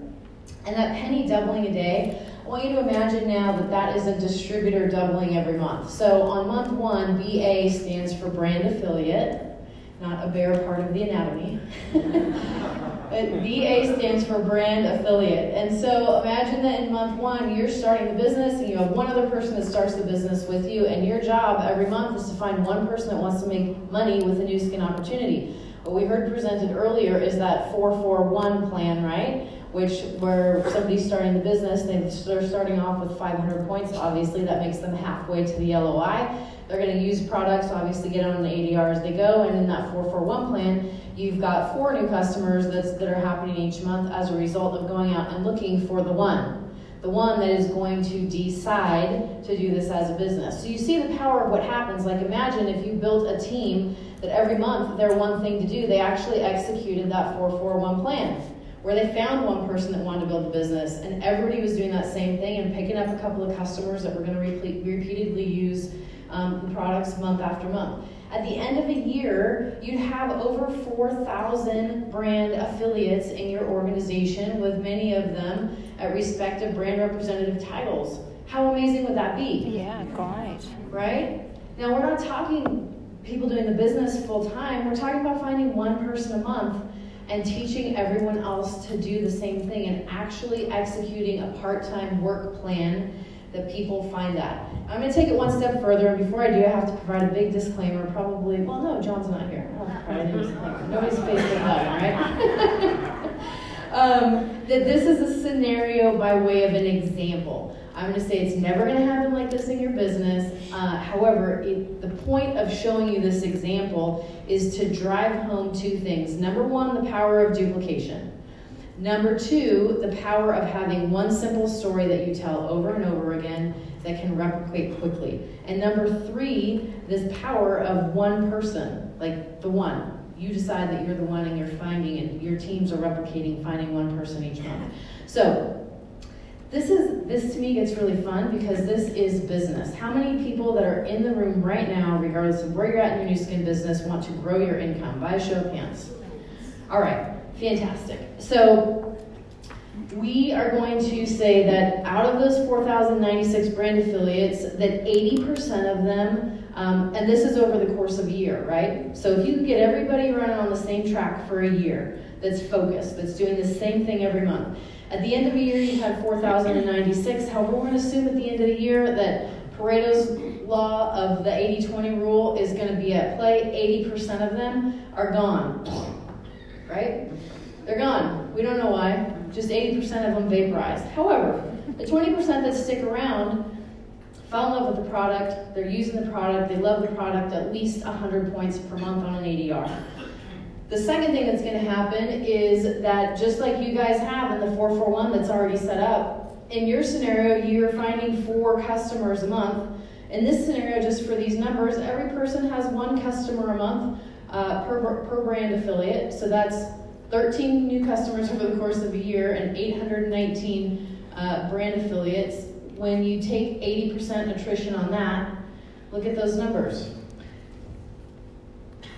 and 0.65 0.75
that 0.75 0.97
penny 0.97 1.25
doubling 1.25 1.65
a 1.67 1.71
day. 1.71 2.27
I 2.43 2.47
want 2.49 2.65
you 2.65 2.75
to 2.75 2.81
imagine 2.81 3.29
now 3.29 3.55
that 3.55 3.69
that 3.69 3.95
is 3.95 4.05
a 4.05 4.19
distributor 4.19 4.89
doubling 4.89 5.37
every 5.37 5.57
month. 5.57 5.89
So 5.89 6.23
on 6.23 6.47
month 6.47 6.73
one, 6.73 7.17
BA 7.17 7.71
stands 7.71 8.13
for 8.13 8.29
brand 8.29 8.67
affiliate, 8.67 9.54
not 10.05 10.25
a 10.25 10.29
bare 10.29 10.57
part 10.59 10.79
of 10.79 10.93
the 10.93 11.03
anatomy. 11.03 11.59
but 11.93 13.43
BA 13.43 13.95
stands 13.97 14.25
for 14.25 14.39
brand 14.39 14.85
affiliate. 14.85 15.53
And 15.53 15.79
so 15.79 16.21
imagine 16.21 16.61
that 16.63 16.81
in 16.81 16.91
month 16.91 17.19
one, 17.19 17.55
you're 17.55 17.69
starting 17.69 18.15
the 18.15 18.23
business 18.23 18.59
and 18.59 18.69
you 18.69 18.77
have 18.77 18.91
one 18.91 19.07
other 19.07 19.29
person 19.29 19.59
that 19.59 19.65
starts 19.65 19.95
the 19.95 20.03
business 20.03 20.47
with 20.47 20.69
you, 20.69 20.85
and 20.85 21.07
your 21.07 21.21
job 21.21 21.61
every 21.63 21.87
month 21.87 22.19
is 22.19 22.29
to 22.29 22.35
find 22.35 22.65
one 22.65 22.87
person 22.87 23.09
that 23.09 23.17
wants 23.17 23.41
to 23.41 23.47
make 23.47 23.91
money 23.91 24.23
with 24.23 24.39
a 24.41 24.43
Nu 24.43 24.59
Skin 24.59 24.81
opportunity. 24.81 25.55
What 25.83 25.95
we 25.95 26.05
heard 26.05 26.31
presented 26.31 26.75
earlier 26.75 27.17
is 27.17 27.37
that 27.37 27.71
441 27.71 28.69
plan, 28.69 29.03
right? 29.03 29.51
which 29.75 30.03
where 30.21 30.63
somebody's 30.71 31.05
starting 31.05 31.33
the 31.33 31.39
business, 31.41 31.83
they're 32.23 32.47
starting 32.47 32.79
off 32.79 33.05
with 33.05 33.19
500 33.19 33.67
points. 33.67 33.91
Obviously, 33.91 34.45
that 34.45 34.65
makes 34.65 34.77
them 34.77 34.95
halfway 34.95 35.45
to 35.45 35.53
the 35.59 35.75
LOI. 35.75 36.29
They're 36.67 36.79
going 36.79 36.97
to 36.97 37.03
use 37.03 37.21
products, 37.21 37.67
obviously, 37.67 38.09
get 38.09 38.25
on 38.25 38.41
the 38.41 38.49
ADR 38.49 38.95
as 38.95 39.01
they 39.03 39.13
go. 39.13 39.43
And 39.43 39.57
in 39.57 39.67
that 39.67 39.91
441 39.91 40.47
plan, 40.47 40.99
you've 41.15 41.39
got 41.39 41.73
four 41.73 41.93
new 41.93 42.07
customers 42.07 42.67
that's, 42.67 42.93
that 42.93 43.07
are 43.07 43.15
happening 43.15 43.55
each 43.57 43.81
month 43.81 44.11
as 44.11 44.31
a 44.31 44.37
result 44.37 44.73
of 44.73 44.87
going 44.87 45.13
out 45.13 45.31
and 45.33 45.45
looking 45.45 45.87
for 45.87 46.01
the 46.01 46.11
one. 46.11 46.61
The 47.01 47.09
one 47.11 47.39
that 47.39 47.49
is 47.49 47.67
going 47.67 48.01
to 48.03 48.27
decide 48.27 49.43
to 49.43 49.55
do 49.55 49.69
this 49.69 49.91
as 49.91 50.09
a 50.09 50.15
business. 50.15 50.61
So 50.61 50.67
you 50.67 50.79
see 50.79 50.99
the 51.03 51.15
power 51.17 51.41
of 51.41 51.51
what 51.51 51.63
happens. 51.63 52.03
Like 52.03 52.25
imagine 52.25 52.67
if 52.67 52.83
you 52.83 52.93
built 52.93 53.27
a 53.27 53.39
team 53.39 53.95
that 54.21 54.31
every 54.31 54.57
month 54.57 54.97
their 54.97 55.13
one 55.15 55.43
thing 55.43 55.61
to 55.61 55.67
do, 55.67 55.85
they 55.85 55.99
actually 55.99 56.39
executed 56.39 57.11
that 57.11 57.37
441 57.37 58.01
plan 58.01 58.41
where 58.81 58.93
they 58.93 59.11
found 59.15 59.45
one 59.45 59.67
person 59.67 59.91
that 59.91 60.01
wanted 60.01 60.21
to 60.21 60.25
build 60.27 60.45
a 60.45 60.49
business 60.51 60.97
and 60.97 61.23
everybody 61.23 61.59
was 61.59 61.75
doing 61.75 61.89
that 61.89 62.05
same 62.11 62.37
thing 62.37 62.59
and 62.59 62.73
picking 62.73 62.95
up 62.95 63.07
a 63.07 63.19
couple 63.19 63.43
of 63.43 63.55
customers 63.57 64.03
that 64.03 64.15
were 64.15 64.21
going 64.21 64.35
to 64.35 64.39
repeat, 64.39 64.85
repeatedly 64.85 65.43
use 65.43 65.89
um, 66.29 66.73
products 66.73 67.17
month 67.17 67.41
after 67.41 67.67
month. 67.69 68.07
At 68.31 68.43
the 68.43 68.55
end 68.55 68.77
of 68.79 68.89
a 68.89 68.93
year, 68.93 69.77
you'd 69.81 69.99
have 69.99 70.31
over 70.41 70.69
4,000 70.95 72.11
brand 72.11 72.53
affiliates 72.53 73.27
in 73.27 73.49
your 73.49 73.65
organization, 73.65 74.59
with 74.59 74.81
many 74.81 75.13
of 75.13 75.33
them 75.33 75.77
at 75.99 76.13
respective 76.13 76.75
brand 76.75 76.99
representative 76.99 77.63
titles. 77.63 78.19
How 78.47 78.71
amazing 78.71 79.05
would 79.05 79.15
that 79.15 79.37
be? 79.37 79.77
Yeah, 79.77 80.03
great. 80.15 80.59
Right? 80.89 81.41
Now, 81.77 81.93
we're 81.93 81.99
not 81.99 82.19
talking 82.19 82.91
people 83.23 83.49
doing 83.49 83.65
the 83.65 83.71
business 83.71 84.23
full 84.25 84.49
time, 84.49 84.85
we're 84.85 84.95
talking 84.95 85.21
about 85.21 85.41
finding 85.41 85.75
one 85.75 86.05
person 86.05 86.39
a 86.39 86.43
month 86.43 86.83
and 87.27 87.43
teaching 87.43 87.95
everyone 87.95 88.37
else 88.37 88.85
to 88.85 89.01
do 89.01 89.21
the 89.21 89.31
same 89.31 89.67
thing 89.67 89.87
and 89.87 90.07
actually 90.09 90.71
executing 90.71 91.41
a 91.41 91.47
part-time 91.59 92.21
work 92.21 92.61
plan 92.61 93.11
that 93.51 93.71
people 93.71 94.09
find 94.11 94.37
that. 94.37 94.74
I'm 94.87 95.01
going 95.01 95.11
to 95.11 95.15
take 95.15 95.29
it 95.29 95.35
one 95.35 95.51
step 95.51 95.81
further, 95.81 96.09
and 96.09 96.23
before 96.23 96.43
I 96.43 96.51
do, 96.51 96.63
I 96.63 96.69
have 96.69 96.85
to 96.85 96.95
provide 96.97 97.23
a 97.23 97.33
big 97.33 97.51
disclaimer. 97.51 98.05
Probably, 98.11 98.61
well, 98.61 98.83
no, 98.83 99.01
John's 99.01 99.27
not 99.29 99.49
here. 99.49 99.67
Nobody's 100.07 101.17
Facebook 101.17 101.61
Live, 101.61 102.01
right? 102.01 103.31
um, 103.91 104.61
that 104.67 104.85
this 104.85 105.03
is 105.03 105.21
a 105.21 105.41
scenario 105.41 106.17
by 106.17 106.35
way 106.35 106.63
of 106.65 106.75
an 106.75 106.85
example. 106.85 107.75
I'm 107.95 108.11
going 108.11 108.21
to 108.21 108.27
say 108.27 108.39
it's 108.39 108.57
never 108.57 108.85
going 108.85 108.97
to 108.97 109.05
happen 109.05 109.33
like 109.33 109.49
this 109.49 109.69
in 109.69 109.79
your 109.79 109.91
business. 109.91 110.71
Uh, 110.71 110.97
however, 110.97 111.61
it, 111.61 112.01
the 112.01 112.09
point 112.09 112.57
of 112.57 112.71
showing 112.71 113.07
you 113.07 113.21
this 113.21 113.41
example 113.41 114.29
is 114.47 114.77
to 114.77 114.93
drive 114.93 115.33
home 115.43 115.73
two 115.73 115.99
things. 115.99 116.35
Number 116.35 116.61
one, 116.61 117.03
the 117.03 117.09
power 117.09 117.43
of 117.43 117.57
duplication. 117.57 118.31
Number 118.97 119.37
two, 119.37 119.97
the 120.01 120.15
power 120.17 120.53
of 120.53 120.69
having 120.69 121.09
one 121.09 121.31
simple 121.31 121.67
story 121.67 122.07
that 122.07 122.27
you 122.27 122.35
tell 122.35 122.69
over 122.69 122.93
and 122.93 123.05
over 123.05 123.33
again 123.33 123.73
that 124.05 124.21
can 124.21 124.35
replicate 124.35 124.99
quickly. 124.99 125.41
And 125.65 125.79
number 125.79 126.25
three, 126.27 126.93
this 127.07 127.35
power 127.41 127.79
of 127.79 128.13
one 128.13 128.49
person, 128.49 129.13
like 129.19 129.61
the 129.61 129.69
one. 129.69 130.11
You 130.37 130.53
decide 130.53 130.89
that 130.91 131.05
you're 131.05 131.15
the 131.15 131.23
one 131.23 131.45
and 131.45 131.57
you're 131.57 131.67
finding 131.77 132.17
and 132.19 132.41
your 132.41 132.59
teams 132.59 132.91
are 132.91 132.97
replicating, 132.97 133.63
finding 133.63 133.93
one 133.93 134.17
person 134.17 134.43
each 134.43 134.59
month. 134.59 134.93
So 135.27 135.71
this 136.71 136.89
is 136.89 137.25
this 137.25 137.53
to 137.53 137.59
me 137.59 137.73
gets 137.73 137.93
really 137.93 138.21
fun 138.21 138.57
because 138.57 138.85
this 138.85 139.09
is 139.13 139.39
business. 139.41 139.95
How 139.95 140.13
many 140.13 140.43
people 140.43 140.73
that 140.73 140.83
are 140.83 141.05
in 141.05 141.23
the 141.23 141.33
room 141.33 141.63
right 141.63 141.87
now, 141.87 142.17
regardless 142.17 142.63
of 142.63 142.75
where 142.75 142.87
you're 142.87 142.99
at 142.99 143.13
in 143.13 143.27
your 143.27 143.37
Nu 143.37 143.43
Skin 143.43 143.63
business, 143.63 144.01
want 144.01 144.25
to 144.25 144.31
grow 144.33 144.59
your 144.59 144.77
income? 144.77 145.19
By 145.19 145.35
a 145.35 145.39
show 145.39 145.61
of 145.61 145.71
hands. 145.71 146.09
All 146.89 146.99
right, 146.99 147.37
fantastic. 147.57 148.19
So 148.39 149.04
we 150.15 150.53
are 150.53 150.71
going 150.71 150.99
to 150.99 151.25
say 151.25 151.63
that 151.65 152.05
out 152.05 152.25
of 152.25 152.39
those 152.39 152.65
4,096 152.67 153.69
brand 153.75 153.99
affiliates, 153.99 154.63
that 154.63 155.03
80% 155.03 155.91
of 155.91 156.05
them, 156.05 156.63
um, 156.75 157.13
and 157.15 157.29
this 157.29 157.41
is 157.41 157.57
over 157.57 157.83
the 157.83 157.93
course 157.95 158.17
of 158.17 158.27
a 158.27 158.31
year, 158.31 158.63
right? 158.65 159.15
So 159.15 159.31
if 159.31 159.45
you 159.45 159.61
get 159.61 159.79
everybody 159.81 160.31
running 160.31 160.57
on 160.57 160.69
the 160.69 160.77
same 160.77 161.11
track 161.11 161.47
for 161.49 161.61
a 161.61 161.69
year, 161.69 162.23
that's 162.41 162.61
focused, 162.61 163.17
that's 163.17 163.33
doing 163.33 163.57
the 163.57 163.67
same 163.67 164.05
thing 164.05 164.23
every 164.23 164.41
month, 164.41 164.77
at 165.11 165.21
the 165.21 165.35
end 165.35 165.47
of 165.47 165.53
the 165.53 165.61
year, 165.61 165.77
you 165.77 166.01
had 166.01 166.21
4,096. 166.21 167.49
However, 167.49 167.73
we're 167.73 167.81
going 167.81 167.93
to 167.93 167.99
assume 167.99 168.27
at 168.27 168.35
the 168.35 168.49
end 168.49 168.59
of 168.59 168.67
the 168.67 168.79
year 168.79 169.15
that 169.15 169.49
Pareto's 169.77 170.31
law 170.65 171.13
of 171.13 171.43
the 171.43 171.53
80 171.53 171.87
20 171.87 172.09
rule 172.15 172.57
is 172.57 172.73
going 172.73 172.87
to 172.87 172.95
be 172.95 173.13
at 173.13 173.37
play. 173.37 174.05
80% 174.09 174.49
of 174.49 174.57
them 174.57 175.03
are 175.15 175.31
gone. 175.31 175.83
Right? 176.89 177.31
They're 177.85 177.97
gone. 177.97 178.53
We 178.53 178.61
don't 178.61 178.77
know 178.77 178.91
why. 178.91 179.33
Just 179.53 179.69
80% 179.69 180.01
of 180.27 180.35
them 180.35 180.49
vaporized. 180.49 181.05
However, 181.09 181.71
the 181.97 182.05
20% 182.05 182.47
that 182.47 182.73
stick 182.73 183.03
around 183.03 183.71
fall 184.49 184.75
in 184.75 184.83
love 184.83 184.95
with 184.95 185.05
the 185.05 185.09
product, 185.09 185.75
they're 185.75 185.89
using 185.89 186.23
the 186.23 186.31
product, 186.31 186.69
they 186.69 186.77
love 186.77 187.01
the 187.01 187.09
product 187.09 187.53
at 187.53 187.71
least 187.71 188.03
100 188.03 188.53
points 188.53 188.79
per 188.79 188.97
month 188.97 189.23
on 189.23 189.35
an 189.35 189.43
ADR. 189.43 190.03
The 190.89 190.97
second 190.97 191.31
thing 191.31 191.47
that's 191.47 191.61
going 191.61 191.73
to 191.73 191.89
happen 191.89 192.27
is 192.43 193.01
that 193.01 193.37
just 193.37 193.59
like 193.59 193.85
you 193.85 193.95
guys 193.95 194.19
have 194.19 194.51
in 194.51 194.59
the 194.59 194.75
441 194.75 195.31
that's 195.31 195.49
already 195.49 195.77
set 195.77 195.99
up, 195.99 196.45
in 196.69 196.87
your 196.87 197.03
scenario, 197.03 197.65
you're 197.65 197.91
finding 197.91 198.43
four 198.43 198.81
customers 198.81 199.43
a 199.43 199.47
month. 199.47 199.91
in 200.31 200.43
this 200.43 200.65
scenario, 200.65 201.01
just 201.01 201.25
for 201.25 201.35
these 201.35 201.55
numbers, 201.55 201.97
every 201.97 202.29
person 202.29 202.67
has 202.69 202.87
one 202.87 203.21
customer 203.21 203.73
a 203.73 203.77
month 203.77 204.21
uh, 204.49 204.83
per, 204.85 205.25
per 205.27 205.43
brand 205.43 205.75
affiliate. 205.75 206.33
So 206.33 206.49
that's 206.49 206.85
13 207.31 207.87
new 207.87 208.05
customers 208.05 208.49
over 208.51 208.67
the 208.67 208.77
course 208.77 208.97
of 208.97 209.13
a 209.13 209.17
year 209.17 209.53
and 209.53 209.75
819 209.75 211.25
uh, 211.35 211.69
brand 211.69 212.01
affiliates. 212.01 212.65
When 212.95 213.23
you 213.23 213.41
take 213.41 213.81
80% 213.81 214.59
attrition 214.59 214.95
on 214.95 215.11
that, 215.11 215.55
look 216.11 216.25
at 216.25 216.35
those 216.35 216.55
numbers. 216.55 217.09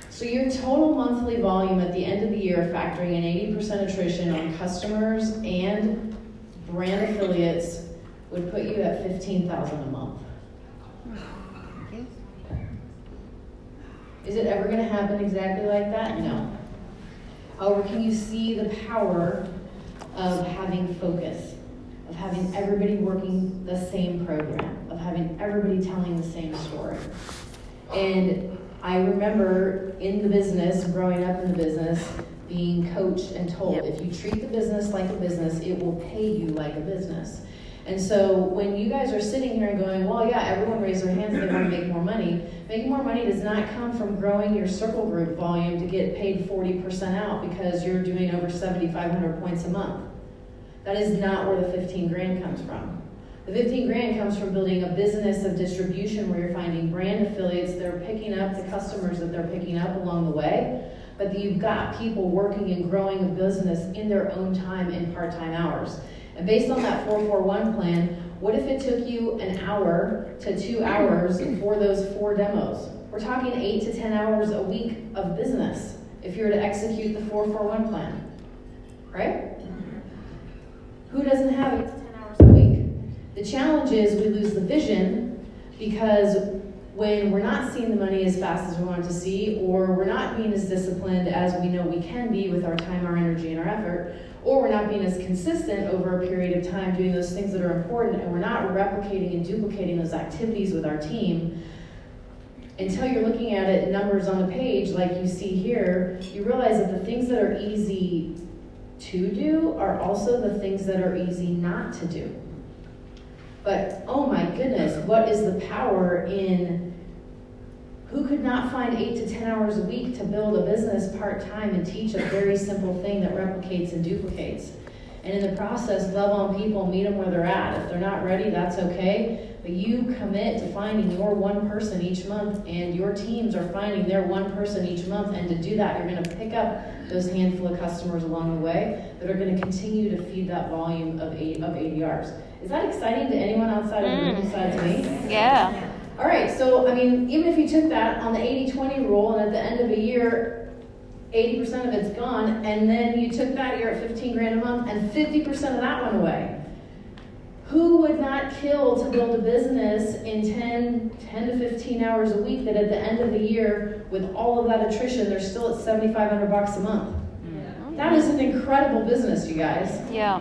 So 0.09 0.25
your 0.25 0.49
total 0.49 0.95
monthly 0.95 1.39
volume 1.39 1.79
at 1.79 1.93
the 1.93 2.03
end 2.03 2.23
of 2.23 2.31
the 2.31 2.37
year, 2.37 2.71
factoring 2.73 3.13
in 3.13 3.23
80% 3.55 3.91
attrition 3.91 4.33
on 4.33 4.57
customers 4.57 5.33
and 5.43 6.15
brand 6.67 7.15
affiliates, 7.15 7.83
would 8.31 8.49
put 8.51 8.63
you 8.63 8.81
at 8.81 9.03
15,000 9.03 9.79
a 9.79 9.85
month. 9.85 10.21
Is 14.25 14.35
it 14.35 14.45
ever 14.47 14.65
going 14.65 14.77
to 14.77 14.83
happen 14.83 15.23
exactly 15.23 15.67
like 15.67 15.89
that? 15.91 16.19
No. 16.19 16.56
However, 17.59 17.81
can 17.87 18.03
you 18.03 18.13
see 18.13 18.59
the 18.59 18.69
power 18.87 19.47
of 20.15 20.45
having 20.47 20.93
focus, 20.95 21.55
of 22.09 22.15
having 22.15 22.55
everybody 22.55 22.95
working 22.95 23.65
the 23.65 23.89
same 23.89 24.25
program, 24.25 24.91
of 24.91 24.99
having 24.99 25.37
everybody 25.41 25.83
telling 25.83 26.17
the 26.17 26.27
same 26.27 26.55
story? 26.55 26.97
And 27.93 28.57
I 28.83 28.97
remember 28.97 29.95
in 29.99 30.21
the 30.21 30.29
business, 30.29 30.85
growing 30.85 31.23
up 31.23 31.43
in 31.43 31.51
the 31.51 31.57
business, 31.57 32.07
being 32.47 32.93
coached 32.93 33.31
and 33.31 33.49
told 33.49 33.75
yep. 33.75 33.85
if 33.85 34.01
you 34.01 34.11
treat 34.11 34.41
the 34.41 34.47
business 34.47 34.89
like 34.89 35.09
a 35.09 35.13
business, 35.13 35.59
it 35.59 35.79
will 35.79 35.95
pay 36.11 36.29
you 36.31 36.47
like 36.49 36.75
a 36.75 36.81
business. 36.81 37.41
And 37.87 38.01
so 38.01 38.35
when 38.35 38.75
you 38.75 38.89
guys 38.89 39.13
are 39.13 39.21
sitting 39.21 39.55
here 39.55 39.69
and 39.69 39.79
going, 39.79 40.03
well, 40.03 40.27
yeah, 40.27 40.43
everyone 40.43 40.81
raise 40.81 41.01
their 41.01 41.15
hands, 41.15 41.31
they 41.31 41.47
want 41.47 41.71
to 41.71 41.77
make 41.77 41.87
more 41.87 42.03
money. 42.03 42.43
Making 42.67 42.89
more 42.89 43.01
money 43.01 43.25
does 43.25 43.41
not 43.41 43.69
come 43.69 43.97
from 43.97 44.19
growing 44.19 44.53
your 44.53 44.67
circle 44.67 45.09
group 45.09 45.37
volume 45.37 45.79
to 45.79 45.87
get 45.87 46.17
paid 46.17 46.49
40% 46.49 47.15
out 47.15 47.49
because 47.49 47.85
you're 47.85 48.03
doing 48.03 48.35
over 48.35 48.49
7,500 48.49 49.39
points 49.39 49.63
a 49.63 49.69
month. 49.69 50.03
That 50.83 50.97
is 50.97 51.17
not 51.17 51.47
where 51.47 51.61
the 51.61 51.71
15 51.71 52.09
grand 52.09 52.43
comes 52.43 52.61
from. 52.61 53.01
The 53.45 53.53
15 53.53 53.87
grand 53.87 54.19
comes 54.19 54.37
from 54.37 54.53
building 54.53 54.83
a 54.83 54.89
business 54.89 55.45
of 55.45 55.55
distribution 55.55 56.29
where 56.29 56.39
you're 56.39 56.53
finding 56.53 56.91
brand 56.91 57.27
affiliates 57.27 57.75
that 57.75 57.85
are 57.85 58.01
picking 58.01 58.37
up 58.37 58.57
the 58.57 58.63
customers 58.63 59.19
that 59.19 59.31
they're 59.31 59.47
picking 59.47 59.77
up 59.77 59.95
along 60.01 60.25
the 60.25 60.31
way, 60.31 60.91
but 61.17 61.39
you've 61.39 61.57
got 61.57 61.97
people 61.97 62.29
working 62.29 62.69
and 62.73 62.89
growing 62.89 63.23
a 63.23 63.27
business 63.29 63.95
in 63.97 64.09
their 64.09 64.33
own 64.33 64.53
time 64.53 64.91
in 64.91 65.13
part-time 65.13 65.53
hours. 65.53 66.01
And 66.37 66.45
based 66.45 66.69
on 66.69 66.83
that 66.83 67.05
441 67.07 67.73
plan, 67.73 68.09
what 68.39 68.53
if 68.53 68.65
it 68.65 68.79
took 68.79 69.09
you 69.09 69.39
an 69.39 69.57
hour 69.59 70.35
to 70.41 70.59
two 70.59 70.83
hours 70.83 71.41
for 71.59 71.75
those 71.75 72.13
four 72.13 72.35
demos? 72.35 72.89
We're 73.09 73.19
talking 73.19 73.53
eight 73.53 73.83
to 73.85 73.93
10 73.93 74.13
hours 74.13 74.51
a 74.51 74.61
week 74.61 74.99
of 75.15 75.35
business 75.35 75.97
if 76.21 76.37
you 76.37 76.43
were 76.43 76.51
to 76.51 76.61
execute 76.61 77.15
the 77.15 77.25
441 77.25 77.89
plan, 77.89 78.31
right? 79.11 79.57
Who 81.11 81.23
doesn't 81.23 81.53
have 81.53 81.79
eight 81.79 81.85
to 81.85 81.91
10 81.91 82.05
hours 82.21 82.39
a 82.39 82.43
week? 82.43 82.85
The 83.33 83.43
challenge 83.43 83.91
is 83.91 84.21
we 84.21 84.29
lose 84.29 84.53
the 84.53 84.61
vision 84.61 85.43
because 85.79 86.37
when 86.93 87.31
we're 87.31 87.41
not 87.41 87.73
seeing 87.73 87.89
the 87.89 87.95
money 87.95 88.25
as 88.25 88.37
fast 88.39 88.71
as 88.71 88.77
we 88.77 88.85
want 88.85 89.03
to 89.05 89.13
see, 89.13 89.59
or 89.61 89.93
we're 89.93 90.05
not 90.05 90.37
being 90.37 90.53
as 90.53 90.67
disciplined 90.67 91.27
as 91.27 91.59
we 91.61 91.69
know 91.69 91.83
we 91.83 92.01
can 92.01 92.31
be 92.31 92.49
with 92.49 92.65
our 92.65 92.75
time, 92.75 93.05
our 93.05 93.15
energy, 93.15 93.53
and 93.53 93.59
our 93.59 93.67
effort, 93.67 94.15
or 94.47 94.61
we're 94.61 94.69
not 94.69 94.87
being 94.87 95.03
as 95.03 95.17
consistent 95.17 95.93
over 95.93 96.23
a 96.23 96.25
period 96.25 96.57
of 96.57 96.71
time 96.71 96.95
doing 96.95 97.11
those 97.11 97.33
things 97.33 97.51
that 97.51 97.61
are 97.61 97.81
important, 97.81 98.21
and 98.21 98.31
we're 98.31 98.39
not 98.39 98.69
replicating 98.69 99.33
and 99.33 99.45
duplicating 99.45 99.97
those 99.97 100.13
activities 100.13 100.71
with 100.71 100.85
our 100.85 100.95
team, 100.95 101.61
until 102.79 103.05
you're 103.05 103.27
looking 103.27 103.55
at 103.55 103.67
it 103.67 103.89
numbers 103.89 104.29
on 104.29 104.39
the 104.39 104.47
page 104.47 104.91
like 104.91 105.17
you 105.17 105.27
see 105.27 105.49
here, 105.49 106.17
you 106.31 106.45
realize 106.45 106.77
that 106.77 106.97
the 106.97 107.05
things 107.05 107.27
that 107.27 107.39
are 107.43 107.57
easy 107.59 108.37
to 108.99 109.27
do 109.27 109.73
are 109.77 109.99
also 109.99 110.39
the 110.39 110.57
things 110.59 110.85
that 110.85 111.01
are 111.01 111.17
easy 111.17 111.47
not 111.47 111.91
to 111.91 112.05
do. 112.05 112.33
But 113.65 114.05
oh 114.07 114.27
my 114.27 114.45
goodness, 114.55 114.95
what 115.05 115.27
is 115.27 115.43
the 115.43 115.59
power 115.67 116.23
in 116.23 116.86
who 118.11 118.27
could 118.27 118.43
not 118.43 118.71
find 118.71 118.95
eight 118.95 119.15
to 119.15 119.29
10 119.29 119.49
hours 119.49 119.77
a 119.77 119.81
week 119.81 120.17
to 120.17 120.23
build 120.23 120.57
a 120.57 120.61
business 120.61 121.15
part 121.17 121.41
time 121.49 121.71
and 121.71 121.85
teach 121.85 122.13
a 122.13 122.19
very 122.25 122.57
simple 122.57 123.01
thing 123.01 123.21
that 123.21 123.35
replicates 123.35 123.91
and 123.91 124.03
duplicates? 124.03 124.71
And 125.23 125.33
in 125.37 125.49
the 125.49 125.57
process, 125.57 126.13
love 126.13 126.31
on 126.31 126.57
people, 126.57 126.87
meet 126.87 127.03
them 127.03 127.17
where 127.17 127.29
they're 127.29 127.43
at. 127.43 127.81
If 127.81 127.89
they're 127.89 127.99
not 127.99 128.23
ready, 128.23 128.49
that's 128.49 128.77
okay. 128.77 129.55
But 129.61 129.71
you 129.71 130.15
commit 130.17 130.59
to 130.59 130.71
finding 130.71 131.11
your 131.11 131.33
one 131.33 131.69
person 131.69 132.01
each 132.01 132.25
month, 132.27 132.65
and 132.65 132.95
your 132.95 133.13
teams 133.13 133.53
are 133.53 133.67
finding 133.73 134.07
their 134.07 134.23
one 134.23 134.53
person 134.53 134.87
each 134.87 135.05
month. 135.07 135.35
And 135.35 135.49
to 135.49 135.55
do 135.55 135.75
that, 135.75 135.99
you're 135.99 136.09
going 136.09 136.23
to 136.23 136.35
pick 136.37 136.53
up 136.53 136.81
those 137.09 137.29
handful 137.29 137.73
of 137.73 137.77
customers 137.77 138.23
along 138.23 138.55
the 138.55 138.61
way 138.61 139.11
that 139.19 139.29
are 139.29 139.33
going 139.33 139.53
to 139.53 139.61
continue 139.61 140.15
to 140.15 140.23
feed 140.23 140.47
that 140.47 140.69
volume 140.69 141.19
of, 141.19 141.33
of 141.33 141.33
ADRs. 141.33 142.41
Is 142.63 142.69
that 142.69 142.85
exciting 142.85 143.29
to 143.29 143.35
anyone 143.35 143.69
outside 143.69 144.05
of 144.05 144.11
the 144.11 144.33
hmm. 144.33 144.47
besides 144.47 144.81
me? 144.81 145.29
Yeah. 145.29 145.86
All 146.17 146.25
right, 146.25 146.49
so 146.49 146.87
I 146.87 146.95
mean, 146.95 147.29
even 147.29 147.47
if 147.47 147.59
you 147.59 147.67
took 147.67 147.89
that 147.89 148.21
on 148.23 148.33
the 148.33 148.39
80 148.39 148.71
20 148.71 149.05
rule 149.05 149.35
and 149.35 149.45
at 149.45 149.51
the 149.51 149.59
end 149.59 149.79
of 149.79 149.91
a 149.95 149.99
year, 149.99 150.73
80% 151.33 151.87
of 151.87 151.93
it's 151.93 152.17
gone, 152.17 152.65
and 152.65 152.89
then 152.89 153.19
you 153.19 153.31
took 153.31 153.53
that, 153.53 153.79
you're 153.79 153.89
at 153.89 154.07
15 154.07 154.33
grand 154.33 154.59
a 154.59 154.63
month, 154.63 154.89
and 154.89 155.11
50% 155.11 155.47
of 155.47 155.81
that 155.81 156.03
went 156.03 156.15
away. 156.15 156.61
Who 157.67 157.97
would 157.97 158.19
not 158.19 158.53
kill 158.61 159.03
to 159.03 159.09
build 159.11 159.35
a 159.35 159.41
business 159.41 160.15
in 160.23 160.41
10, 160.41 161.17
10 161.29 161.47
to 161.47 161.69
15 161.69 162.03
hours 162.03 162.31
a 162.31 162.41
week 162.41 162.63
that 162.65 162.77
at 162.77 162.89
the 162.89 162.97
end 162.97 163.19
of 163.19 163.31
the 163.31 163.39
year, 163.39 164.05
with 164.09 164.33
all 164.33 164.59
of 164.59 164.67
that 164.69 164.91
attrition, 164.91 165.29
they're 165.29 165.39
still 165.39 165.75
at 165.75 165.83
7,500 165.83 166.49
bucks 166.49 166.77
a 166.77 166.79
month? 166.79 167.15
Yeah. 167.53 167.97
That 167.97 168.13
is 168.13 168.29
an 168.29 168.39
incredible 168.39 169.05
business, 169.05 169.47
you 169.47 169.55
guys. 169.55 170.01
Yeah. 170.09 170.39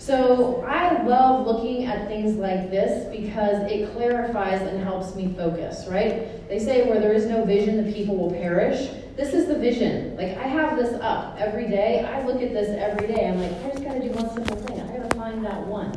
So 0.00 0.64
I 0.66 1.02
love 1.02 1.46
looking 1.46 1.84
at 1.84 2.08
things 2.08 2.36
like 2.36 2.70
this 2.70 3.06
because 3.14 3.70
it 3.70 3.92
clarifies 3.92 4.62
and 4.62 4.82
helps 4.82 5.14
me 5.14 5.34
focus, 5.36 5.86
right? 5.88 6.48
They 6.48 6.58
say 6.58 6.88
where 6.88 6.98
there 6.98 7.12
is 7.12 7.26
no 7.26 7.44
vision, 7.44 7.84
the 7.84 7.92
people 7.92 8.16
will 8.16 8.30
perish. 8.30 8.88
This 9.14 9.34
is 9.34 9.46
the 9.46 9.58
vision. 9.58 10.16
Like 10.16 10.38
I 10.38 10.44
have 10.44 10.78
this 10.78 10.98
up 11.02 11.36
every 11.38 11.68
day. 11.68 12.02
I 12.02 12.24
look 12.24 12.40
at 12.40 12.54
this 12.54 12.70
every 12.70 13.08
day. 13.08 13.28
I'm 13.28 13.38
like, 13.38 13.52
I 13.62 13.72
just 13.72 13.84
gotta 13.84 14.00
do 14.00 14.08
one 14.12 14.32
simple 14.32 14.56
thing. 14.56 14.80
I 14.80 14.96
gotta 14.96 15.14
find 15.14 15.44
that 15.44 15.66
one. 15.66 15.92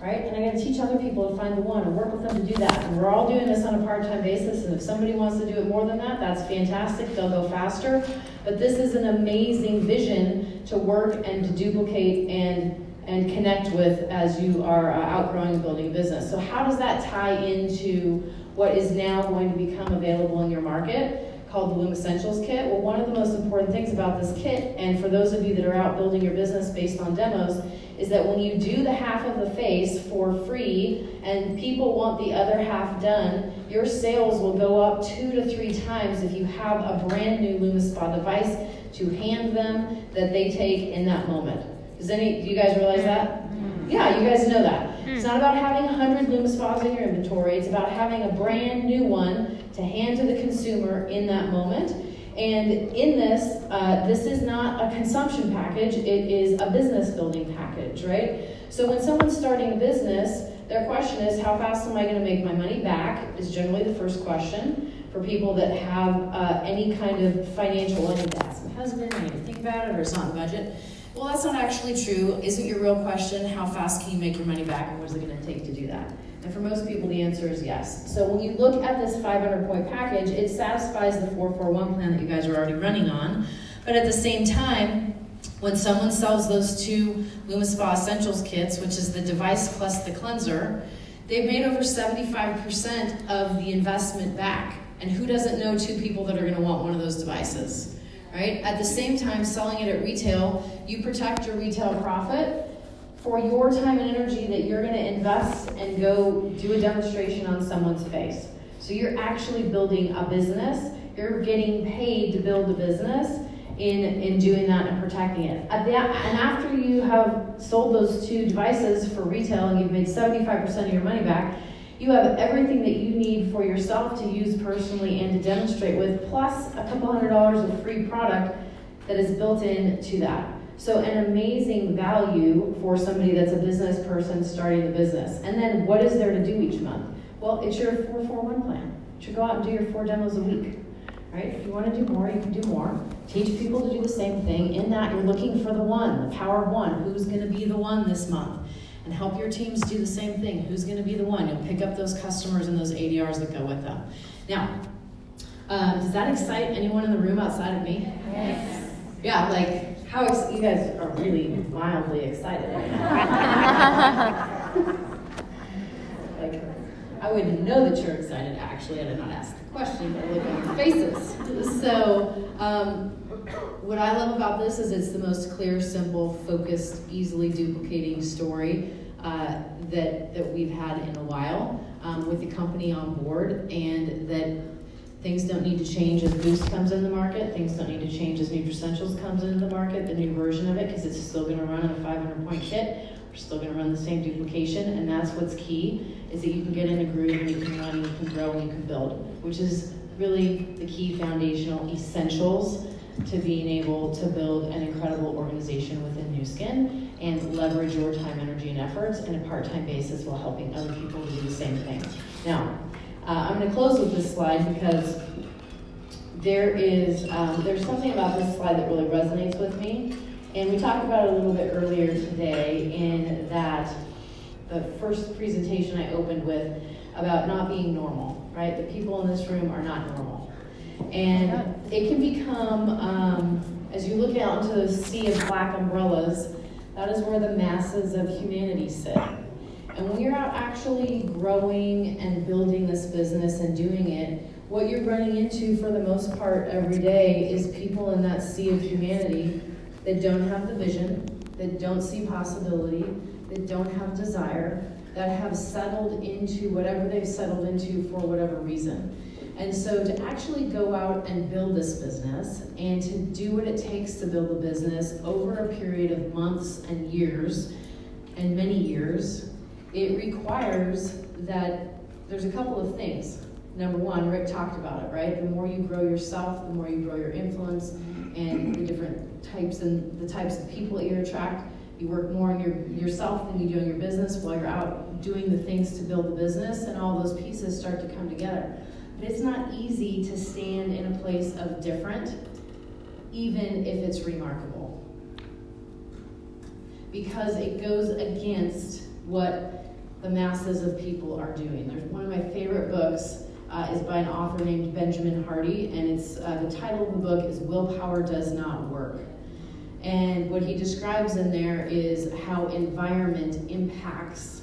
Right? 0.00 0.24
And 0.24 0.36
I 0.36 0.50
gotta 0.50 0.58
teach 0.58 0.80
other 0.80 0.98
people 0.98 1.30
to 1.30 1.36
find 1.36 1.56
the 1.56 1.62
one 1.62 1.84
and 1.84 1.96
work 1.96 2.12
with 2.12 2.24
them 2.24 2.44
to 2.44 2.52
do 2.52 2.58
that. 2.58 2.76
And 2.86 2.98
we're 2.98 3.08
all 3.08 3.28
doing 3.28 3.46
this 3.46 3.64
on 3.64 3.76
a 3.76 3.84
part-time 3.86 4.22
basis, 4.22 4.64
and 4.64 4.74
if 4.74 4.82
somebody 4.82 5.12
wants 5.12 5.38
to 5.38 5.46
do 5.46 5.60
it 5.60 5.68
more 5.68 5.86
than 5.86 5.98
that, 5.98 6.18
that's 6.18 6.42
fantastic. 6.42 7.14
They'll 7.14 7.30
go 7.30 7.48
faster. 7.48 8.04
But 8.44 8.58
this 8.58 8.78
is 8.78 8.96
an 8.96 9.06
amazing 9.06 9.86
vision 9.86 10.66
to 10.66 10.76
work 10.76 11.24
and 11.24 11.44
to 11.44 11.50
duplicate 11.52 12.28
and 12.28 12.84
and 13.06 13.30
connect 13.30 13.70
with 13.72 14.08
as 14.10 14.40
you 14.40 14.62
are 14.62 14.92
uh, 14.92 15.00
outgrowing 15.00 15.54
and 15.54 15.62
building 15.62 15.86
a 15.88 15.90
business. 15.90 16.30
So, 16.30 16.38
how 16.38 16.64
does 16.64 16.78
that 16.78 17.04
tie 17.04 17.34
into 17.34 18.32
what 18.54 18.76
is 18.76 18.92
now 18.92 19.22
going 19.22 19.52
to 19.52 19.58
become 19.58 19.92
available 19.92 20.42
in 20.42 20.50
your 20.50 20.62
market? 20.62 21.30
Called 21.50 21.70
the 21.70 21.74
Loom 21.74 21.92
Essentials 21.92 22.44
Kit. 22.44 22.66
Well, 22.66 22.80
one 22.80 23.00
of 23.00 23.06
the 23.06 23.14
most 23.14 23.34
important 23.38 23.70
things 23.70 23.92
about 23.92 24.20
this 24.20 24.36
kit, 24.42 24.76
and 24.76 24.98
for 24.98 25.08
those 25.08 25.32
of 25.32 25.46
you 25.46 25.54
that 25.54 25.64
are 25.64 25.74
out 25.74 25.96
building 25.96 26.20
your 26.20 26.34
business 26.34 26.70
based 26.70 27.00
on 27.00 27.14
demos, 27.14 27.64
is 27.96 28.08
that 28.08 28.26
when 28.26 28.40
you 28.40 28.58
do 28.58 28.82
the 28.82 28.92
half 28.92 29.24
of 29.24 29.38
the 29.38 29.50
face 29.54 30.04
for 30.08 30.34
free 30.46 31.20
and 31.22 31.58
people 31.58 31.96
want 31.96 32.18
the 32.18 32.32
other 32.32 32.60
half 32.60 33.00
done, 33.00 33.52
your 33.68 33.86
sales 33.86 34.40
will 34.40 34.58
go 34.58 34.80
up 34.82 35.06
two 35.06 35.30
to 35.30 35.44
three 35.54 35.72
times 35.72 36.22
if 36.22 36.32
you 36.32 36.44
have 36.44 36.80
a 36.80 37.04
brand 37.08 37.40
new 37.40 37.56
LumiSpa 37.58 38.16
device 38.16 38.56
to 38.94 39.08
hand 39.16 39.56
them 39.56 40.04
that 40.12 40.32
they 40.32 40.50
take 40.50 40.88
in 40.88 41.06
that 41.06 41.28
moment. 41.28 41.73
Does 41.98 42.10
any, 42.10 42.42
do 42.42 42.48
you 42.48 42.56
guys 42.56 42.76
realize 42.76 43.04
that? 43.04 43.44
Mm-hmm. 43.44 43.90
Yeah, 43.90 44.18
you 44.18 44.28
guys 44.28 44.46
know 44.48 44.62
that. 44.62 45.04
Mm. 45.04 45.16
It's 45.16 45.24
not 45.24 45.36
about 45.36 45.56
having 45.56 45.84
100 45.84 46.26
LumiSpas 46.26 46.84
in 46.84 46.94
your 46.94 47.04
inventory. 47.04 47.56
It's 47.56 47.68
about 47.68 47.90
having 47.90 48.22
a 48.22 48.32
brand 48.32 48.84
new 48.84 49.04
one 49.04 49.58
to 49.74 49.82
hand 49.82 50.18
to 50.18 50.26
the 50.26 50.40
consumer 50.40 51.06
in 51.06 51.26
that 51.26 51.50
moment. 51.50 51.90
And 52.36 52.72
in 52.72 53.16
this, 53.16 53.62
uh, 53.70 54.04
this 54.08 54.24
is 54.24 54.42
not 54.42 54.82
a 54.82 54.94
consumption 54.94 55.52
package, 55.52 55.94
it 55.94 56.30
is 56.30 56.60
a 56.60 56.68
business 56.70 57.10
building 57.10 57.54
package, 57.54 58.02
right? 58.04 58.48
So 58.70 58.88
when 58.88 59.00
someone's 59.00 59.36
starting 59.36 59.72
a 59.72 59.76
business, 59.76 60.50
their 60.68 60.84
question 60.86 61.24
is, 61.24 61.40
how 61.40 61.56
fast 61.58 61.86
am 61.86 61.96
I 61.96 62.02
going 62.02 62.16
to 62.16 62.24
make 62.24 62.44
my 62.44 62.52
money 62.52 62.80
back? 62.80 63.38
Is 63.38 63.54
generally 63.54 63.84
the 63.84 63.94
first 63.94 64.24
question 64.24 65.04
for 65.12 65.22
people 65.22 65.54
that 65.54 65.76
have 65.76 66.22
uh, 66.34 66.60
any 66.64 66.96
kind 66.96 67.24
of 67.24 67.48
financial, 67.54 68.08
I 68.08 68.16
need 68.16 68.32
to 68.32 68.44
ask 68.44 68.64
my 68.64 68.72
husband, 68.72 69.14
I 69.14 69.20
need 69.20 69.32
to 69.32 69.38
think 69.40 69.58
about 69.58 69.88
it, 69.88 69.94
or 69.94 70.00
it's 70.00 70.14
not 70.14 70.34
budget. 70.34 70.74
Well, 71.14 71.26
that's 71.26 71.44
not 71.44 71.54
actually 71.54 72.02
true. 72.02 72.40
Isn't 72.42 72.66
your 72.66 72.80
real 72.80 73.00
question 73.02 73.46
how 73.46 73.66
fast 73.66 74.02
can 74.02 74.12
you 74.12 74.18
make 74.18 74.36
your 74.36 74.46
money 74.46 74.64
back 74.64 74.88
and 74.88 74.98
what 74.98 75.08
is 75.08 75.14
it 75.14 75.26
going 75.26 75.38
to 75.38 75.46
take 75.46 75.64
to 75.64 75.72
do 75.72 75.86
that? 75.86 76.12
And 76.42 76.52
for 76.52 76.60
most 76.60 76.86
people, 76.86 77.08
the 77.08 77.22
answer 77.22 77.46
is 77.46 77.62
yes. 77.62 78.12
So 78.12 78.26
when 78.28 78.40
you 78.40 78.52
look 78.52 78.82
at 78.82 78.98
this 78.98 79.14
500 79.22 79.66
point 79.66 79.88
package, 79.88 80.30
it 80.30 80.50
satisfies 80.50 81.20
the 81.20 81.28
441 81.28 81.94
plan 81.94 82.12
that 82.12 82.20
you 82.20 82.28
guys 82.28 82.46
are 82.46 82.56
already 82.56 82.74
running 82.74 83.08
on. 83.08 83.46
But 83.86 83.96
at 83.96 84.04
the 84.04 84.12
same 84.12 84.44
time, 84.44 85.12
when 85.60 85.76
someone 85.76 86.10
sells 86.10 86.48
those 86.48 86.84
two 86.84 87.24
LumiSpa 87.46 87.92
Essentials 87.94 88.42
kits, 88.42 88.78
which 88.78 88.90
is 88.90 89.12
the 89.12 89.20
device 89.20 89.76
plus 89.76 90.04
the 90.04 90.12
cleanser, 90.12 90.86
They've 91.26 91.46
made 91.46 91.64
over 91.64 91.78
75% 91.78 93.30
of 93.30 93.56
the 93.56 93.72
investment 93.72 94.36
back. 94.36 94.76
And 95.00 95.10
who 95.10 95.26
doesn't 95.26 95.58
know 95.58 95.78
two 95.78 95.98
people 96.00 96.24
that 96.26 96.36
are 96.36 96.42
going 96.42 96.54
to 96.54 96.60
want 96.60 96.82
one 96.84 96.94
of 96.94 97.00
those 97.00 97.16
devices? 97.16 97.93
Right? 98.34 98.62
At 98.62 98.78
the 98.78 98.84
same 98.84 99.16
time, 99.16 99.44
selling 99.44 99.78
it 99.78 99.94
at 99.94 100.02
retail, 100.02 100.68
you 100.88 101.04
protect 101.04 101.46
your 101.46 101.54
retail 101.54 101.94
profit 102.02 102.68
for 103.18 103.38
your 103.38 103.70
time 103.70 104.00
and 104.00 104.16
energy 104.16 104.48
that 104.48 104.64
you're 104.64 104.82
going 104.82 104.94
to 104.94 105.06
invest 105.06 105.70
and 105.78 106.00
go 106.00 106.50
do 106.60 106.72
a 106.72 106.80
demonstration 106.80 107.46
on 107.46 107.64
someone's 107.64 108.06
face. 108.08 108.48
So 108.80 108.92
you're 108.92 109.16
actually 109.20 109.62
building 109.62 110.14
a 110.16 110.24
business. 110.24 110.94
You're 111.16 111.42
getting 111.42 111.86
paid 111.86 112.32
to 112.32 112.40
build 112.40 112.68
a 112.70 112.74
business 112.74 113.48
in, 113.78 114.04
in 114.20 114.40
doing 114.40 114.66
that 114.66 114.88
and 114.88 115.00
protecting 115.00 115.44
it. 115.44 115.70
and 115.70 116.38
after 116.38 116.74
you 116.74 117.02
have 117.02 117.54
sold 117.58 117.94
those 117.94 118.26
two 118.28 118.46
devices 118.46 119.12
for 119.14 119.22
retail 119.22 119.68
and 119.68 119.78
you've 119.80 119.92
made 119.92 120.06
75% 120.06 120.86
of 120.86 120.92
your 120.92 121.02
money 121.02 121.22
back, 121.22 121.56
you 121.98 122.10
have 122.10 122.38
everything 122.38 122.82
that 122.82 122.96
you 122.96 123.10
need 123.10 123.52
for 123.52 123.64
yourself 123.64 124.18
to 124.20 124.26
use 124.26 124.60
personally 124.60 125.20
and 125.20 125.32
to 125.32 125.48
demonstrate 125.48 125.96
with, 125.96 126.28
plus 126.28 126.72
a 126.74 126.84
couple 126.84 127.12
hundred 127.12 127.28
dollars 127.28 127.68
of 127.68 127.82
free 127.82 128.04
product 128.04 128.56
that 129.06 129.16
is 129.16 129.32
built 129.32 129.62
into 129.62 130.18
that. 130.20 130.54
So, 130.76 130.98
an 130.98 131.26
amazing 131.26 131.94
value 131.94 132.74
for 132.80 132.98
somebody 132.98 133.32
that's 133.32 133.52
a 133.52 133.56
business 133.56 134.04
person 134.08 134.42
starting 134.42 134.84
the 134.84 134.90
business. 134.90 135.40
And 135.42 135.60
then, 135.60 135.86
what 135.86 136.02
is 136.02 136.14
there 136.14 136.32
to 136.32 136.44
do 136.44 136.60
each 136.60 136.80
month? 136.80 137.16
Well, 137.40 137.60
it's 137.60 137.78
your 137.78 137.92
441 137.92 138.62
plan. 138.62 139.02
You 139.18 139.26
should 139.26 139.36
go 139.36 139.42
out 139.42 139.56
and 139.56 139.64
do 139.64 139.70
your 139.70 139.84
four 139.92 140.04
demos 140.04 140.36
a 140.36 140.42
week. 140.42 140.78
Right? 141.32 141.46
If 141.46 141.66
you 141.66 141.72
want 141.72 141.92
to 141.92 142.00
do 142.00 142.12
more, 142.12 142.28
you 142.28 142.40
can 142.40 142.52
do 142.52 142.66
more. 142.68 143.00
Teach 143.28 143.58
people 143.58 143.88
to 143.88 143.94
do 143.94 144.00
the 144.00 144.08
same 144.08 144.44
thing. 144.44 144.74
In 144.74 144.90
that, 144.90 145.12
you're 145.12 145.22
looking 145.22 145.64
for 145.64 145.72
the 145.72 145.82
one, 145.82 146.28
the 146.28 146.36
power 146.36 146.64
one. 146.64 147.02
Who's 147.02 147.26
going 147.26 147.40
to 147.40 147.46
be 147.46 147.64
the 147.64 147.76
one 147.76 148.08
this 148.08 148.28
month? 148.28 148.63
And 149.04 149.12
help 149.12 149.38
your 149.38 149.50
teams 149.50 149.80
do 149.82 149.98
the 149.98 150.06
same 150.06 150.40
thing. 150.40 150.60
Who's 150.60 150.84
going 150.84 150.96
to 150.96 151.02
be 151.02 151.14
the 151.14 151.24
one? 151.24 151.46
You'll 151.48 151.64
pick 151.66 151.82
up 151.82 151.96
those 151.96 152.18
customers 152.20 152.68
and 152.68 152.78
those 152.78 152.92
ADRs 152.94 153.38
that 153.38 153.52
go 153.52 153.64
with 153.64 153.82
them. 153.84 154.02
Now, 154.48 154.80
uh, 155.68 155.94
does 155.94 156.12
that 156.12 156.30
excite 156.30 156.70
anyone 156.76 157.04
in 157.04 157.10
the 157.12 157.18
room 157.18 157.38
outside 157.38 157.74
of 157.76 157.82
me? 157.82 158.10
Yes. 158.32 158.90
Yeah, 159.22 159.48
like 159.50 160.06
how 160.06 160.24
ex- 160.24 160.52
you 160.52 160.60
guys 160.60 160.96
are 160.98 161.08
really 161.16 161.48
mildly 161.70 162.20
excited. 162.20 162.72
like 166.40 166.62
I 167.20 167.32
wouldn't 167.32 167.62
know 167.62 167.88
that 167.88 168.02
you're 168.02 168.16
excited 168.16 168.58
actually. 168.58 169.00
I 169.00 169.04
did 169.04 169.18
not 169.18 169.30
ask 169.30 169.56
the 169.58 169.64
question, 169.72 170.12
but 170.12 170.30
look 170.30 170.44
at 170.44 170.64
your 170.64 170.74
faces. 170.76 171.80
So, 171.80 172.50
um, 172.58 173.16
what 173.82 173.98
I 173.98 174.16
love 174.16 174.36
about 174.36 174.58
this 174.58 174.78
is 174.78 174.92
it's 174.92 175.12
the 175.12 175.18
most 175.18 175.52
clear, 175.52 175.80
simple, 175.80 176.34
focused, 176.46 177.02
easily 177.10 177.48
duplicating 177.48 178.22
story 178.22 178.92
uh, 179.22 179.62
that 179.90 180.34
that 180.34 180.52
we've 180.52 180.70
had 180.70 180.98
in 181.08 181.16
a 181.16 181.22
while 181.22 181.84
um, 182.02 182.26
with 182.28 182.40
the 182.40 182.54
company 182.54 182.92
on 182.92 183.14
board, 183.14 183.70
and 183.72 184.28
that 184.28 184.62
things 185.22 185.44
don't 185.44 185.62
need 185.62 185.78
to 185.78 185.84
change 185.84 186.22
as 186.22 186.34
Boost 186.34 186.70
comes 186.70 186.92
in 186.92 187.02
the 187.02 187.10
market. 187.10 187.54
Things 187.54 187.72
don't 187.72 187.88
need 187.88 188.08
to 188.08 188.18
change 188.18 188.40
as 188.40 188.50
Nutricentials 188.50 189.20
comes 189.20 189.42
into 189.42 189.58
the 189.58 189.74
market, 189.74 190.06
the 190.06 190.14
new 190.14 190.34
version 190.34 190.70
of 190.70 190.76
it, 190.76 190.88
because 190.88 191.06
it's 191.06 191.20
still 191.20 191.44
going 191.44 191.58
to 191.58 191.64
run 191.64 191.82
on 191.82 191.90
a 191.90 192.02
500 192.02 192.46
point 192.46 192.62
kit. 192.62 193.12
We're 193.30 193.36
still 193.36 193.58
going 193.58 193.72
to 193.72 193.78
run 193.78 193.90
the 193.90 193.98
same 193.98 194.22
duplication, 194.22 194.98
and 194.98 195.08
that's 195.08 195.30
what's 195.32 195.54
key 195.54 196.14
is 196.30 196.42
that 196.42 196.52
you 196.52 196.62
can 196.62 196.72
get 196.72 196.88
in 196.88 196.98
a 197.00 197.04
groove 197.04 197.40
and 197.40 197.50
you 197.50 197.60
can 197.60 197.78
run, 197.78 197.90
and 197.90 198.06
you 198.06 198.12
can 198.18 198.34
grow, 198.34 198.52
and 198.52 198.62
you 198.64 198.68
can 198.68 198.82
build, 198.82 199.42
which 199.42 199.58
is 199.58 199.94
really 200.18 200.58
the 200.78 200.86
key 200.86 201.16
foundational 201.16 201.88
essentials 201.92 202.86
to 203.26 203.38
being 203.38 203.68
able 203.68 204.14
to 204.16 204.26
build 204.26 204.72
an 204.72 204.82
incredible 204.82 205.36
organization 205.36 206.02
within 206.02 206.36
Nu 206.36 206.44
Skin 206.44 207.12
and 207.20 207.56
leverage 207.56 207.94
your 207.94 208.12
time, 208.12 208.38
energy, 208.40 208.70
and 208.70 208.78
efforts 208.78 209.20
in 209.20 209.36
a 209.36 209.48
part-time 209.48 209.86
basis 209.86 210.22
while 210.22 210.36
helping 210.36 210.74
other 210.74 210.92
people 210.94 211.24
do 211.24 211.40
the 211.42 211.50
same 211.50 211.76
thing. 211.84 212.02
Now, 212.44 212.78
uh, 213.26 213.48
I'm 213.48 213.58
going 213.58 213.68
to 213.68 213.74
close 213.74 213.98
with 213.98 214.14
this 214.14 214.34
slide 214.34 214.74
because 214.74 215.20
there 216.36 216.70
is 216.70 217.28
um, 217.30 217.62
there's 217.64 217.86
something 217.86 218.12
about 218.12 218.38
this 218.38 218.56
slide 218.56 218.78
that 218.78 218.88
really 218.88 219.04
resonates 219.04 219.58
with 219.58 219.80
me. 219.80 220.16
And 220.54 220.70
we 220.70 220.78
talked 220.78 221.04
about 221.06 221.26
it 221.26 221.32
a 221.32 221.36
little 221.36 221.54
bit 221.54 221.72
earlier 221.72 222.08
today 222.08 222.92
in 222.94 223.48
that 223.48 223.92
the 224.68 224.82
first 224.98 225.36
presentation 225.36 225.98
I 225.98 226.12
opened 226.12 226.44
with 226.44 226.82
about 227.16 227.48
not 227.48 227.68
being 227.68 227.94
normal, 227.94 228.50
right? 228.54 228.76
The 228.76 228.92
people 228.92 229.22
in 229.22 229.28
this 229.28 229.48
room 229.48 229.70
are 229.70 229.82
not 229.82 230.06
normal. 230.08 230.43
And 231.12 231.92
it 231.92 232.08
can 232.08 232.20
become, 232.20 232.90
um, 232.90 233.88
as 233.92 234.08
you 234.08 234.14
look 234.16 234.36
out 234.36 234.62
into 234.62 234.74
the 234.74 234.88
sea 234.92 235.30
of 235.30 235.46
black 235.46 235.76
umbrellas, 235.78 236.54
that 236.94 237.08
is 237.08 237.22
where 237.22 237.40
the 237.40 237.50
masses 237.50 238.14
of 238.14 238.28
humanity 238.28 238.88
sit. 238.88 239.16
And 239.96 240.10
when 240.10 240.20
you're 240.20 240.34
out 240.34 240.54
actually 240.54 241.30
growing 241.34 242.18
and 242.18 242.46
building 242.46 242.86
this 242.86 243.06
business 243.06 243.60
and 243.60 243.76
doing 243.76 244.10
it, 244.10 244.42
what 244.68 244.88
you're 244.88 245.04
running 245.04 245.36
into 245.36 245.76
for 245.76 245.90
the 245.90 246.00
most 246.00 246.36
part 246.36 246.68
every 246.68 246.98
day 246.98 247.52
is 247.52 247.68
people 247.68 248.10
in 248.10 248.22
that 248.22 248.42
sea 248.42 248.70
of 248.70 248.80
humanity 248.80 249.60
that 250.04 250.20
don't 250.20 250.48
have 250.48 250.66
the 250.66 250.74
vision, 250.74 251.26
that 251.58 251.78
don't 251.78 252.02
see 252.02 252.26
possibility, 252.26 253.04
that 253.50 253.66
don't 253.68 253.92
have 253.94 254.16
desire, 254.16 254.90
that 255.14 255.38
have 255.38 255.56
settled 255.56 256.24
into 256.24 256.70
whatever 256.70 257.08
they've 257.08 257.28
settled 257.28 257.68
into 257.68 258.08
for 258.10 258.18
whatever 258.18 258.56
reason. 258.56 259.16
And 259.56 259.74
so 259.74 260.02
to 260.02 260.22
actually 260.24 260.64
go 260.64 260.94
out 260.94 261.28
and 261.28 261.48
build 261.48 261.76
this 261.76 261.94
business 261.94 262.62
and 262.76 263.00
to 263.02 263.18
do 263.18 263.52
what 263.52 263.64
it 263.64 263.80
takes 263.80 264.14
to 264.14 264.26
build 264.26 264.50
a 264.50 264.54
business 264.54 265.20
over 265.24 265.54
a 265.54 265.68
period 265.76 266.10
of 266.10 266.34
months 266.34 266.80
and 266.88 267.12
years 267.12 267.72
and 268.36 268.56
many 268.56 268.76
years, 268.76 269.50
it 269.92 270.16
requires 270.16 271.22
that 271.40 271.94
there's 272.28 272.44
a 272.44 272.50
couple 272.50 272.80
of 272.80 272.96
things. 272.96 273.46
Number 273.76 273.98
one, 273.98 274.28
Rick 274.28 274.48
talked 274.48 274.76
about 274.76 275.04
it, 275.04 275.12
right? 275.12 275.36
The 275.36 275.48
more 275.48 275.66
you 275.66 275.78
grow 275.78 276.02
yourself, 276.02 276.66
the 276.66 276.74
more 276.74 276.88
you 276.88 277.02
grow 277.02 277.16
your 277.16 277.30
influence 277.30 277.90
and 277.90 278.74
the 278.74 278.84
different 278.84 279.42
types 279.44 279.80
and 279.80 280.20
the 280.20 280.28
types 280.28 280.58
of 280.58 280.68
people 280.70 280.98
that 280.98 281.04
you 281.04 281.20
attract. 281.20 281.72
You 282.00 282.08
work 282.08 282.30
more 282.30 282.50
on 282.50 282.60
your, 282.60 282.76
yourself 282.88 283.52
than 283.52 283.60
you 283.60 283.74
do 283.74 283.80
in 283.80 283.86
your 283.86 283.98
business 283.98 284.36
while 284.38 284.56
you're 284.56 284.66
out 284.66 285.22
doing 285.22 285.50
the 285.50 285.62
things 285.62 285.96
to 285.98 286.02
build 286.02 286.26
the 286.26 286.36
business, 286.36 286.82
and 286.82 287.00
all 287.00 287.22
those 287.22 287.40
pieces 287.40 287.78
start 287.78 288.00
to 288.00 288.14
come 288.14 288.28
together. 288.28 288.76
But 289.18 289.30
it's 289.30 289.40
not 289.40 289.72
easy 289.72 290.24
to 290.24 290.38
stand 290.38 290.94
in 290.94 291.12
a 291.12 291.18
place 291.18 291.56
of 291.56 291.82
different, 291.82 292.34
even 293.32 293.86
if 293.86 293.96
it's 293.98 294.20
remarkable. 294.24 295.02
Because 297.12 297.56
it 297.56 297.80
goes 297.80 298.10
against 298.10 299.04
what 299.26 299.94
the 300.22 300.30
masses 300.30 300.82
of 300.82 300.98
people 300.98 301.38
are 301.38 301.54
doing. 301.54 301.86
There's 301.86 302.04
one 302.04 302.24
of 302.24 302.30
my 302.30 302.40
favorite 302.50 302.90
books 302.90 303.44
uh, 303.70 303.88
is 303.92 304.02
by 304.02 304.18
an 304.18 304.28
author 304.28 304.64
named 304.64 304.94
Benjamin 304.94 305.44
Hardy, 305.44 305.86
and 305.86 306.08
it's 306.08 306.38
uh, 306.38 306.64
the 306.66 306.74
title 306.74 307.06
of 307.06 307.12
the 307.12 307.18
book 307.18 307.44
is 307.44 307.58
Willpower 307.58 308.22
Does 308.22 308.52
Not 308.52 308.88
Work. 308.88 309.20
And 310.02 310.50
what 310.50 310.62
he 310.62 310.74
describes 310.76 311.36
in 311.36 311.50
there 311.50 311.86
is 311.86 312.32
how 312.46 312.66
environment 312.68 313.70
impacts 313.70 314.62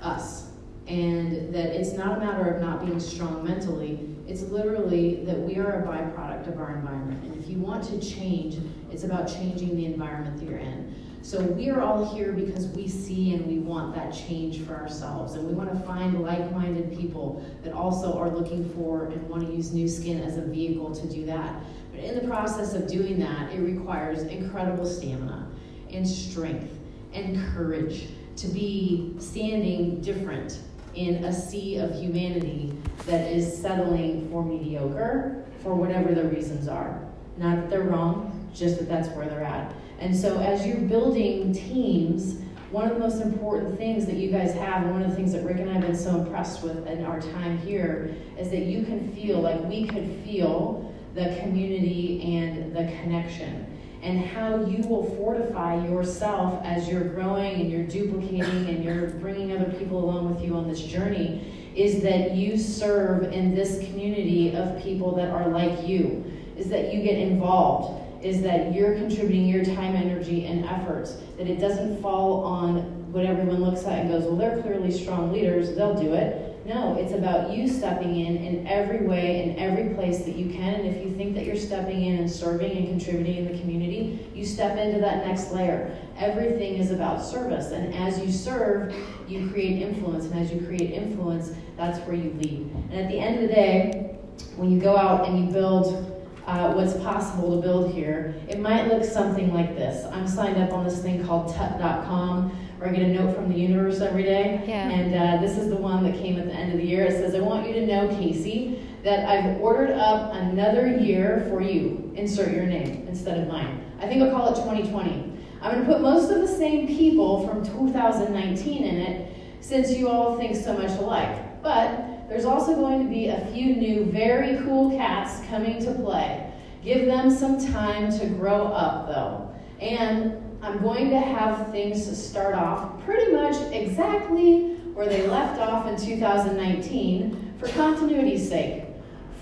us. 0.00 0.45
And 0.86 1.52
that 1.52 1.78
it's 1.78 1.92
not 1.92 2.18
a 2.18 2.20
matter 2.20 2.48
of 2.48 2.62
not 2.62 2.84
being 2.84 3.00
strong 3.00 3.44
mentally, 3.44 4.08
it's 4.28 4.42
literally 4.42 5.24
that 5.24 5.38
we 5.38 5.56
are 5.56 5.82
a 5.82 5.86
byproduct 5.86 6.48
of 6.48 6.58
our 6.58 6.76
environment. 6.76 7.22
And 7.24 7.36
if 7.42 7.48
you 7.48 7.58
want 7.58 7.84
to 7.84 8.00
change, 8.00 8.58
it's 8.90 9.04
about 9.04 9.26
changing 9.26 9.76
the 9.76 9.86
environment 9.86 10.38
that 10.38 10.48
you're 10.48 10.58
in. 10.58 10.94
So 11.22 11.42
we 11.42 11.70
are 11.70 11.80
all 11.80 12.14
here 12.14 12.32
because 12.32 12.66
we 12.68 12.86
see 12.86 13.34
and 13.34 13.46
we 13.46 13.58
want 13.58 13.96
that 13.96 14.12
change 14.12 14.60
for 14.60 14.74
ourselves. 14.76 15.34
And 15.34 15.44
we 15.44 15.54
want 15.54 15.72
to 15.72 15.78
find 15.84 16.22
like 16.22 16.52
minded 16.52 16.96
people 16.96 17.44
that 17.64 17.72
also 17.72 18.16
are 18.16 18.30
looking 18.30 18.68
for 18.74 19.06
and 19.06 19.28
want 19.28 19.44
to 19.44 19.52
use 19.52 19.72
Nu 19.72 19.88
Skin 19.88 20.20
as 20.22 20.38
a 20.38 20.42
vehicle 20.42 20.94
to 20.94 21.08
do 21.08 21.26
that. 21.26 21.64
But 21.90 22.04
in 22.04 22.14
the 22.14 22.28
process 22.28 22.74
of 22.74 22.86
doing 22.86 23.18
that, 23.18 23.52
it 23.52 23.58
requires 23.58 24.22
incredible 24.22 24.86
stamina 24.86 25.50
and 25.90 26.06
strength 26.06 26.78
and 27.12 27.44
courage 27.54 28.06
to 28.36 28.46
be 28.46 29.14
standing 29.18 30.00
different 30.00 30.60
in 30.96 31.24
a 31.24 31.32
sea 31.32 31.76
of 31.76 31.94
humanity 31.94 32.76
that 33.06 33.30
is 33.30 33.56
settling 33.60 34.28
for 34.30 34.44
mediocre 34.44 35.44
for 35.62 35.74
whatever 35.74 36.14
the 36.14 36.24
reasons 36.24 36.68
are. 36.68 37.00
Not 37.36 37.56
that 37.56 37.70
they're 37.70 37.82
wrong, 37.82 38.48
just 38.54 38.78
that 38.78 38.88
that's 38.88 39.08
where 39.10 39.28
they're 39.28 39.44
at. 39.44 39.74
And 39.98 40.16
so, 40.16 40.38
as 40.38 40.66
you're 40.66 40.76
building 40.76 41.52
teams, 41.52 42.40
one 42.70 42.88
of 42.88 42.94
the 42.94 42.98
most 42.98 43.22
important 43.22 43.78
things 43.78 44.06
that 44.06 44.16
you 44.16 44.30
guys 44.30 44.52
have, 44.54 44.82
and 44.82 44.92
one 44.92 45.02
of 45.02 45.10
the 45.10 45.16
things 45.16 45.32
that 45.32 45.44
Rick 45.44 45.58
and 45.58 45.70
I 45.70 45.74
have 45.74 45.82
been 45.82 45.96
so 45.96 46.16
impressed 46.16 46.62
with 46.62 46.86
in 46.86 47.04
our 47.04 47.20
time 47.20 47.58
here, 47.58 48.14
is 48.38 48.50
that 48.50 48.62
you 48.62 48.84
can 48.84 49.14
feel 49.14 49.40
like 49.40 49.62
we 49.64 49.86
could 49.86 50.20
feel 50.24 50.94
the 51.14 51.36
community 51.40 52.36
and 52.36 52.74
the 52.74 52.84
connection. 53.02 53.75
And 54.06 54.24
how 54.24 54.64
you 54.64 54.86
will 54.86 55.16
fortify 55.16 55.84
yourself 55.84 56.64
as 56.64 56.88
you're 56.88 57.08
growing 57.08 57.60
and 57.60 57.72
you're 57.72 57.86
duplicating 57.86 58.68
and 58.68 58.84
you're 58.84 59.08
bringing 59.08 59.50
other 59.50 59.72
people 59.72 59.98
along 59.98 60.32
with 60.32 60.44
you 60.44 60.54
on 60.54 60.68
this 60.68 60.80
journey 60.80 61.72
is 61.74 62.02
that 62.02 62.36
you 62.36 62.56
serve 62.56 63.24
in 63.32 63.52
this 63.52 63.80
community 63.80 64.54
of 64.54 64.80
people 64.80 65.16
that 65.16 65.30
are 65.30 65.48
like 65.48 65.88
you, 65.88 66.24
is 66.56 66.68
that 66.68 66.94
you 66.94 67.02
get 67.02 67.18
involved 67.18 68.04
is 68.22 68.42
that 68.42 68.72
you're 68.72 68.94
contributing 68.94 69.46
your 69.46 69.64
time, 69.64 69.94
energy, 69.94 70.46
and 70.46 70.64
efforts, 70.64 71.16
that 71.36 71.46
it 71.46 71.60
doesn't 71.60 72.00
fall 72.00 72.44
on 72.44 73.12
what 73.12 73.24
everyone 73.26 73.62
looks 73.62 73.84
at 73.84 74.00
and 74.00 74.10
goes, 74.10 74.24
well, 74.24 74.36
they're 74.36 74.62
clearly 74.62 74.90
strong 74.90 75.32
leaders, 75.32 75.74
they'll 75.74 76.00
do 76.00 76.14
it. 76.14 76.55
No, 76.66 76.96
it's 76.96 77.12
about 77.12 77.56
you 77.56 77.68
stepping 77.68 78.18
in 78.18 78.38
in 78.38 78.66
every 78.66 79.06
way, 79.06 79.44
in 79.44 79.56
every 79.56 79.94
place 79.94 80.24
that 80.24 80.34
you 80.34 80.50
can. 80.50 80.74
And 80.74 80.86
if 80.88 81.04
you 81.04 81.14
think 81.14 81.36
that 81.36 81.46
you're 81.46 81.54
stepping 81.54 82.04
in 82.04 82.18
and 82.18 82.28
serving 82.28 82.76
and 82.76 82.88
contributing 82.88 83.36
in 83.46 83.52
the 83.52 83.58
community, 83.60 84.28
you 84.34 84.44
step 84.44 84.76
into 84.76 84.98
that 84.98 85.24
next 85.24 85.52
layer. 85.52 85.96
Everything 86.18 86.74
is 86.74 86.90
about 86.90 87.24
service. 87.24 87.70
And 87.70 87.94
as 87.94 88.18
you 88.18 88.32
serve, 88.32 88.92
you 89.28 89.48
create 89.48 89.80
influence. 89.80 90.24
And 90.24 90.40
as 90.40 90.52
you 90.52 90.66
create 90.66 90.90
influence, 90.90 91.52
that's 91.76 92.00
where 92.00 92.16
you 92.16 92.32
lead. 92.32 92.68
And 92.90 92.94
at 92.94 93.08
the 93.12 93.18
end 93.20 93.36
of 93.36 93.42
the 93.42 93.54
day, 93.54 94.18
when 94.56 94.68
you 94.68 94.80
go 94.80 94.96
out 94.96 95.28
and 95.28 95.38
you 95.38 95.52
build 95.52 96.15
uh, 96.46 96.72
what's 96.72 96.94
possible 96.94 97.56
to 97.56 97.66
build 97.66 97.92
here, 97.92 98.34
it 98.48 98.60
might 98.60 98.88
look 98.88 99.04
something 99.04 99.52
like 99.52 99.74
this. 99.74 100.06
I'm 100.12 100.28
signed 100.28 100.62
up 100.62 100.72
on 100.72 100.84
this 100.84 101.02
thing 101.02 101.24
called 101.26 101.54
tut.com 101.54 102.50
where 102.78 102.90
I 102.90 102.92
get 102.92 103.02
a 103.02 103.08
note 103.08 103.34
from 103.34 103.48
the 103.50 103.58
universe 103.58 104.00
every 104.00 104.22
day. 104.22 104.62
Yeah. 104.66 104.88
And 104.88 105.14
uh, 105.14 105.40
this 105.46 105.56
is 105.58 105.70
the 105.70 105.76
one 105.76 106.04
that 106.04 106.18
came 106.18 106.38
at 106.38 106.46
the 106.46 106.52
end 106.52 106.72
of 106.72 106.78
the 106.78 106.86
year. 106.86 107.04
It 107.04 107.12
says, 107.12 107.34
I 107.34 107.40
want 107.40 107.66
you 107.66 107.74
to 107.74 107.86
know, 107.86 108.08
Casey, 108.08 108.80
that 109.02 109.28
I've 109.28 109.60
ordered 109.60 109.92
up 109.92 110.34
another 110.34 110.96
year 110.96 111.46
for 111.48 111.62
you. 111.62 112.12
Insert 112.14 112.52
your 112.52 112.66
name 112.66 113.06
instead 113.08 113.38
of 113.38 113.48
mine. 113.48 113.84
I 113.98 114.06
think 114.06 114.22
I'll 114.22 114.30
call 114.30 114.52
it 114.52 114.56
2020. 114.56 115.32
I'm 115.62 115.72
going 115.72 115.86
to 115.86 115.92
put 115.92 116.02
most 116.02 116.30
of 116.30 116.40
the 116.40 116.48
same 116.48 116.86
people 116.86 117.48
from 117.48 117.64
2019 117.64 118.84
in 118.84 118.96
it 118.96 119.36
since 119.60 119.90
you 119.92 120.08
all 120.08 120.36
think 120.36 120.54
so 120.54 120.76
much 120.76 120.90
alike. 120.98 121.62
But 121.62 122.15
there's 122.28 122.44
also 122.44 122.74
going 122.74 123.02
to 123.04 123.08
be 123.08 123.28
a 123.28 123.46
few 123.52 123.76
new, 123.76 124.04
very 124.06 124.56
cool 124.64 124.90
cats 124.96 125.44
coming 125.48 125.78
to 125.84 125.92
play. 125.94 126.50
Give 126.82 127.06
them 127.06 127.30
some 127.30 127.58
time 127.72 128.10
to 128.18 128.26
grow 128.26 128.66
up, 128.68 129.06
though. 129.08 129.54
And 129.80 130.42
I'm 130.62 130.78
going 130.82 131.10
to 131.10 131.18
have 131.20 131.70
things 131.70 132.06
start 132.26 132.54
off 132.54 133.02
pretty 133.04 133.32
much 133.32 133.56
exactly 133.72 134.74
where 134.94 135.06
they 135.08 135.26
left 135.28 135.60
off 135.60 135.86
in 135.86 135.96
2019 135.96 137.54
for 137.58 137.68
continuity's 137.68 138.48
sake. 138.48 138.84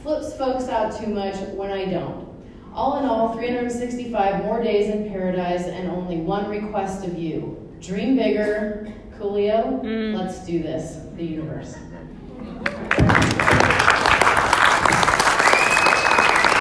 Flips 0.03 0.35
folks 0.37 0.69
out 0.69 0.99
too 0.99 1.07
much 1.07 1.37
when 1.55 1.71
I 1.71 1.85
don't. 1.87 2.25
All 2.75 2.99
in 2.99 3.05
all, 3.05 3.35
365 3.37 4.45
more 4.45 4.63
days 4.63 4.89
in 4.93 5.09
paradise 5.09 5.65
and 5.67 5.89
only 5.91 6.17
one 6.17 6.49
request 6.51 7.05
of 7.07 7.17
you. 7.19 7.57
Dream 7.81 8.17
bigger. 8.17 8.93
Coolio, 9.19 9.81
Mm. 9.83 10.19
let's 10.19 10.45
do 10.45 10.61
this, 10.61 10.99
the 11.17 11.25
universe. 11.25 11.77
Thank 12.65 13.39
you. 13.39 13.44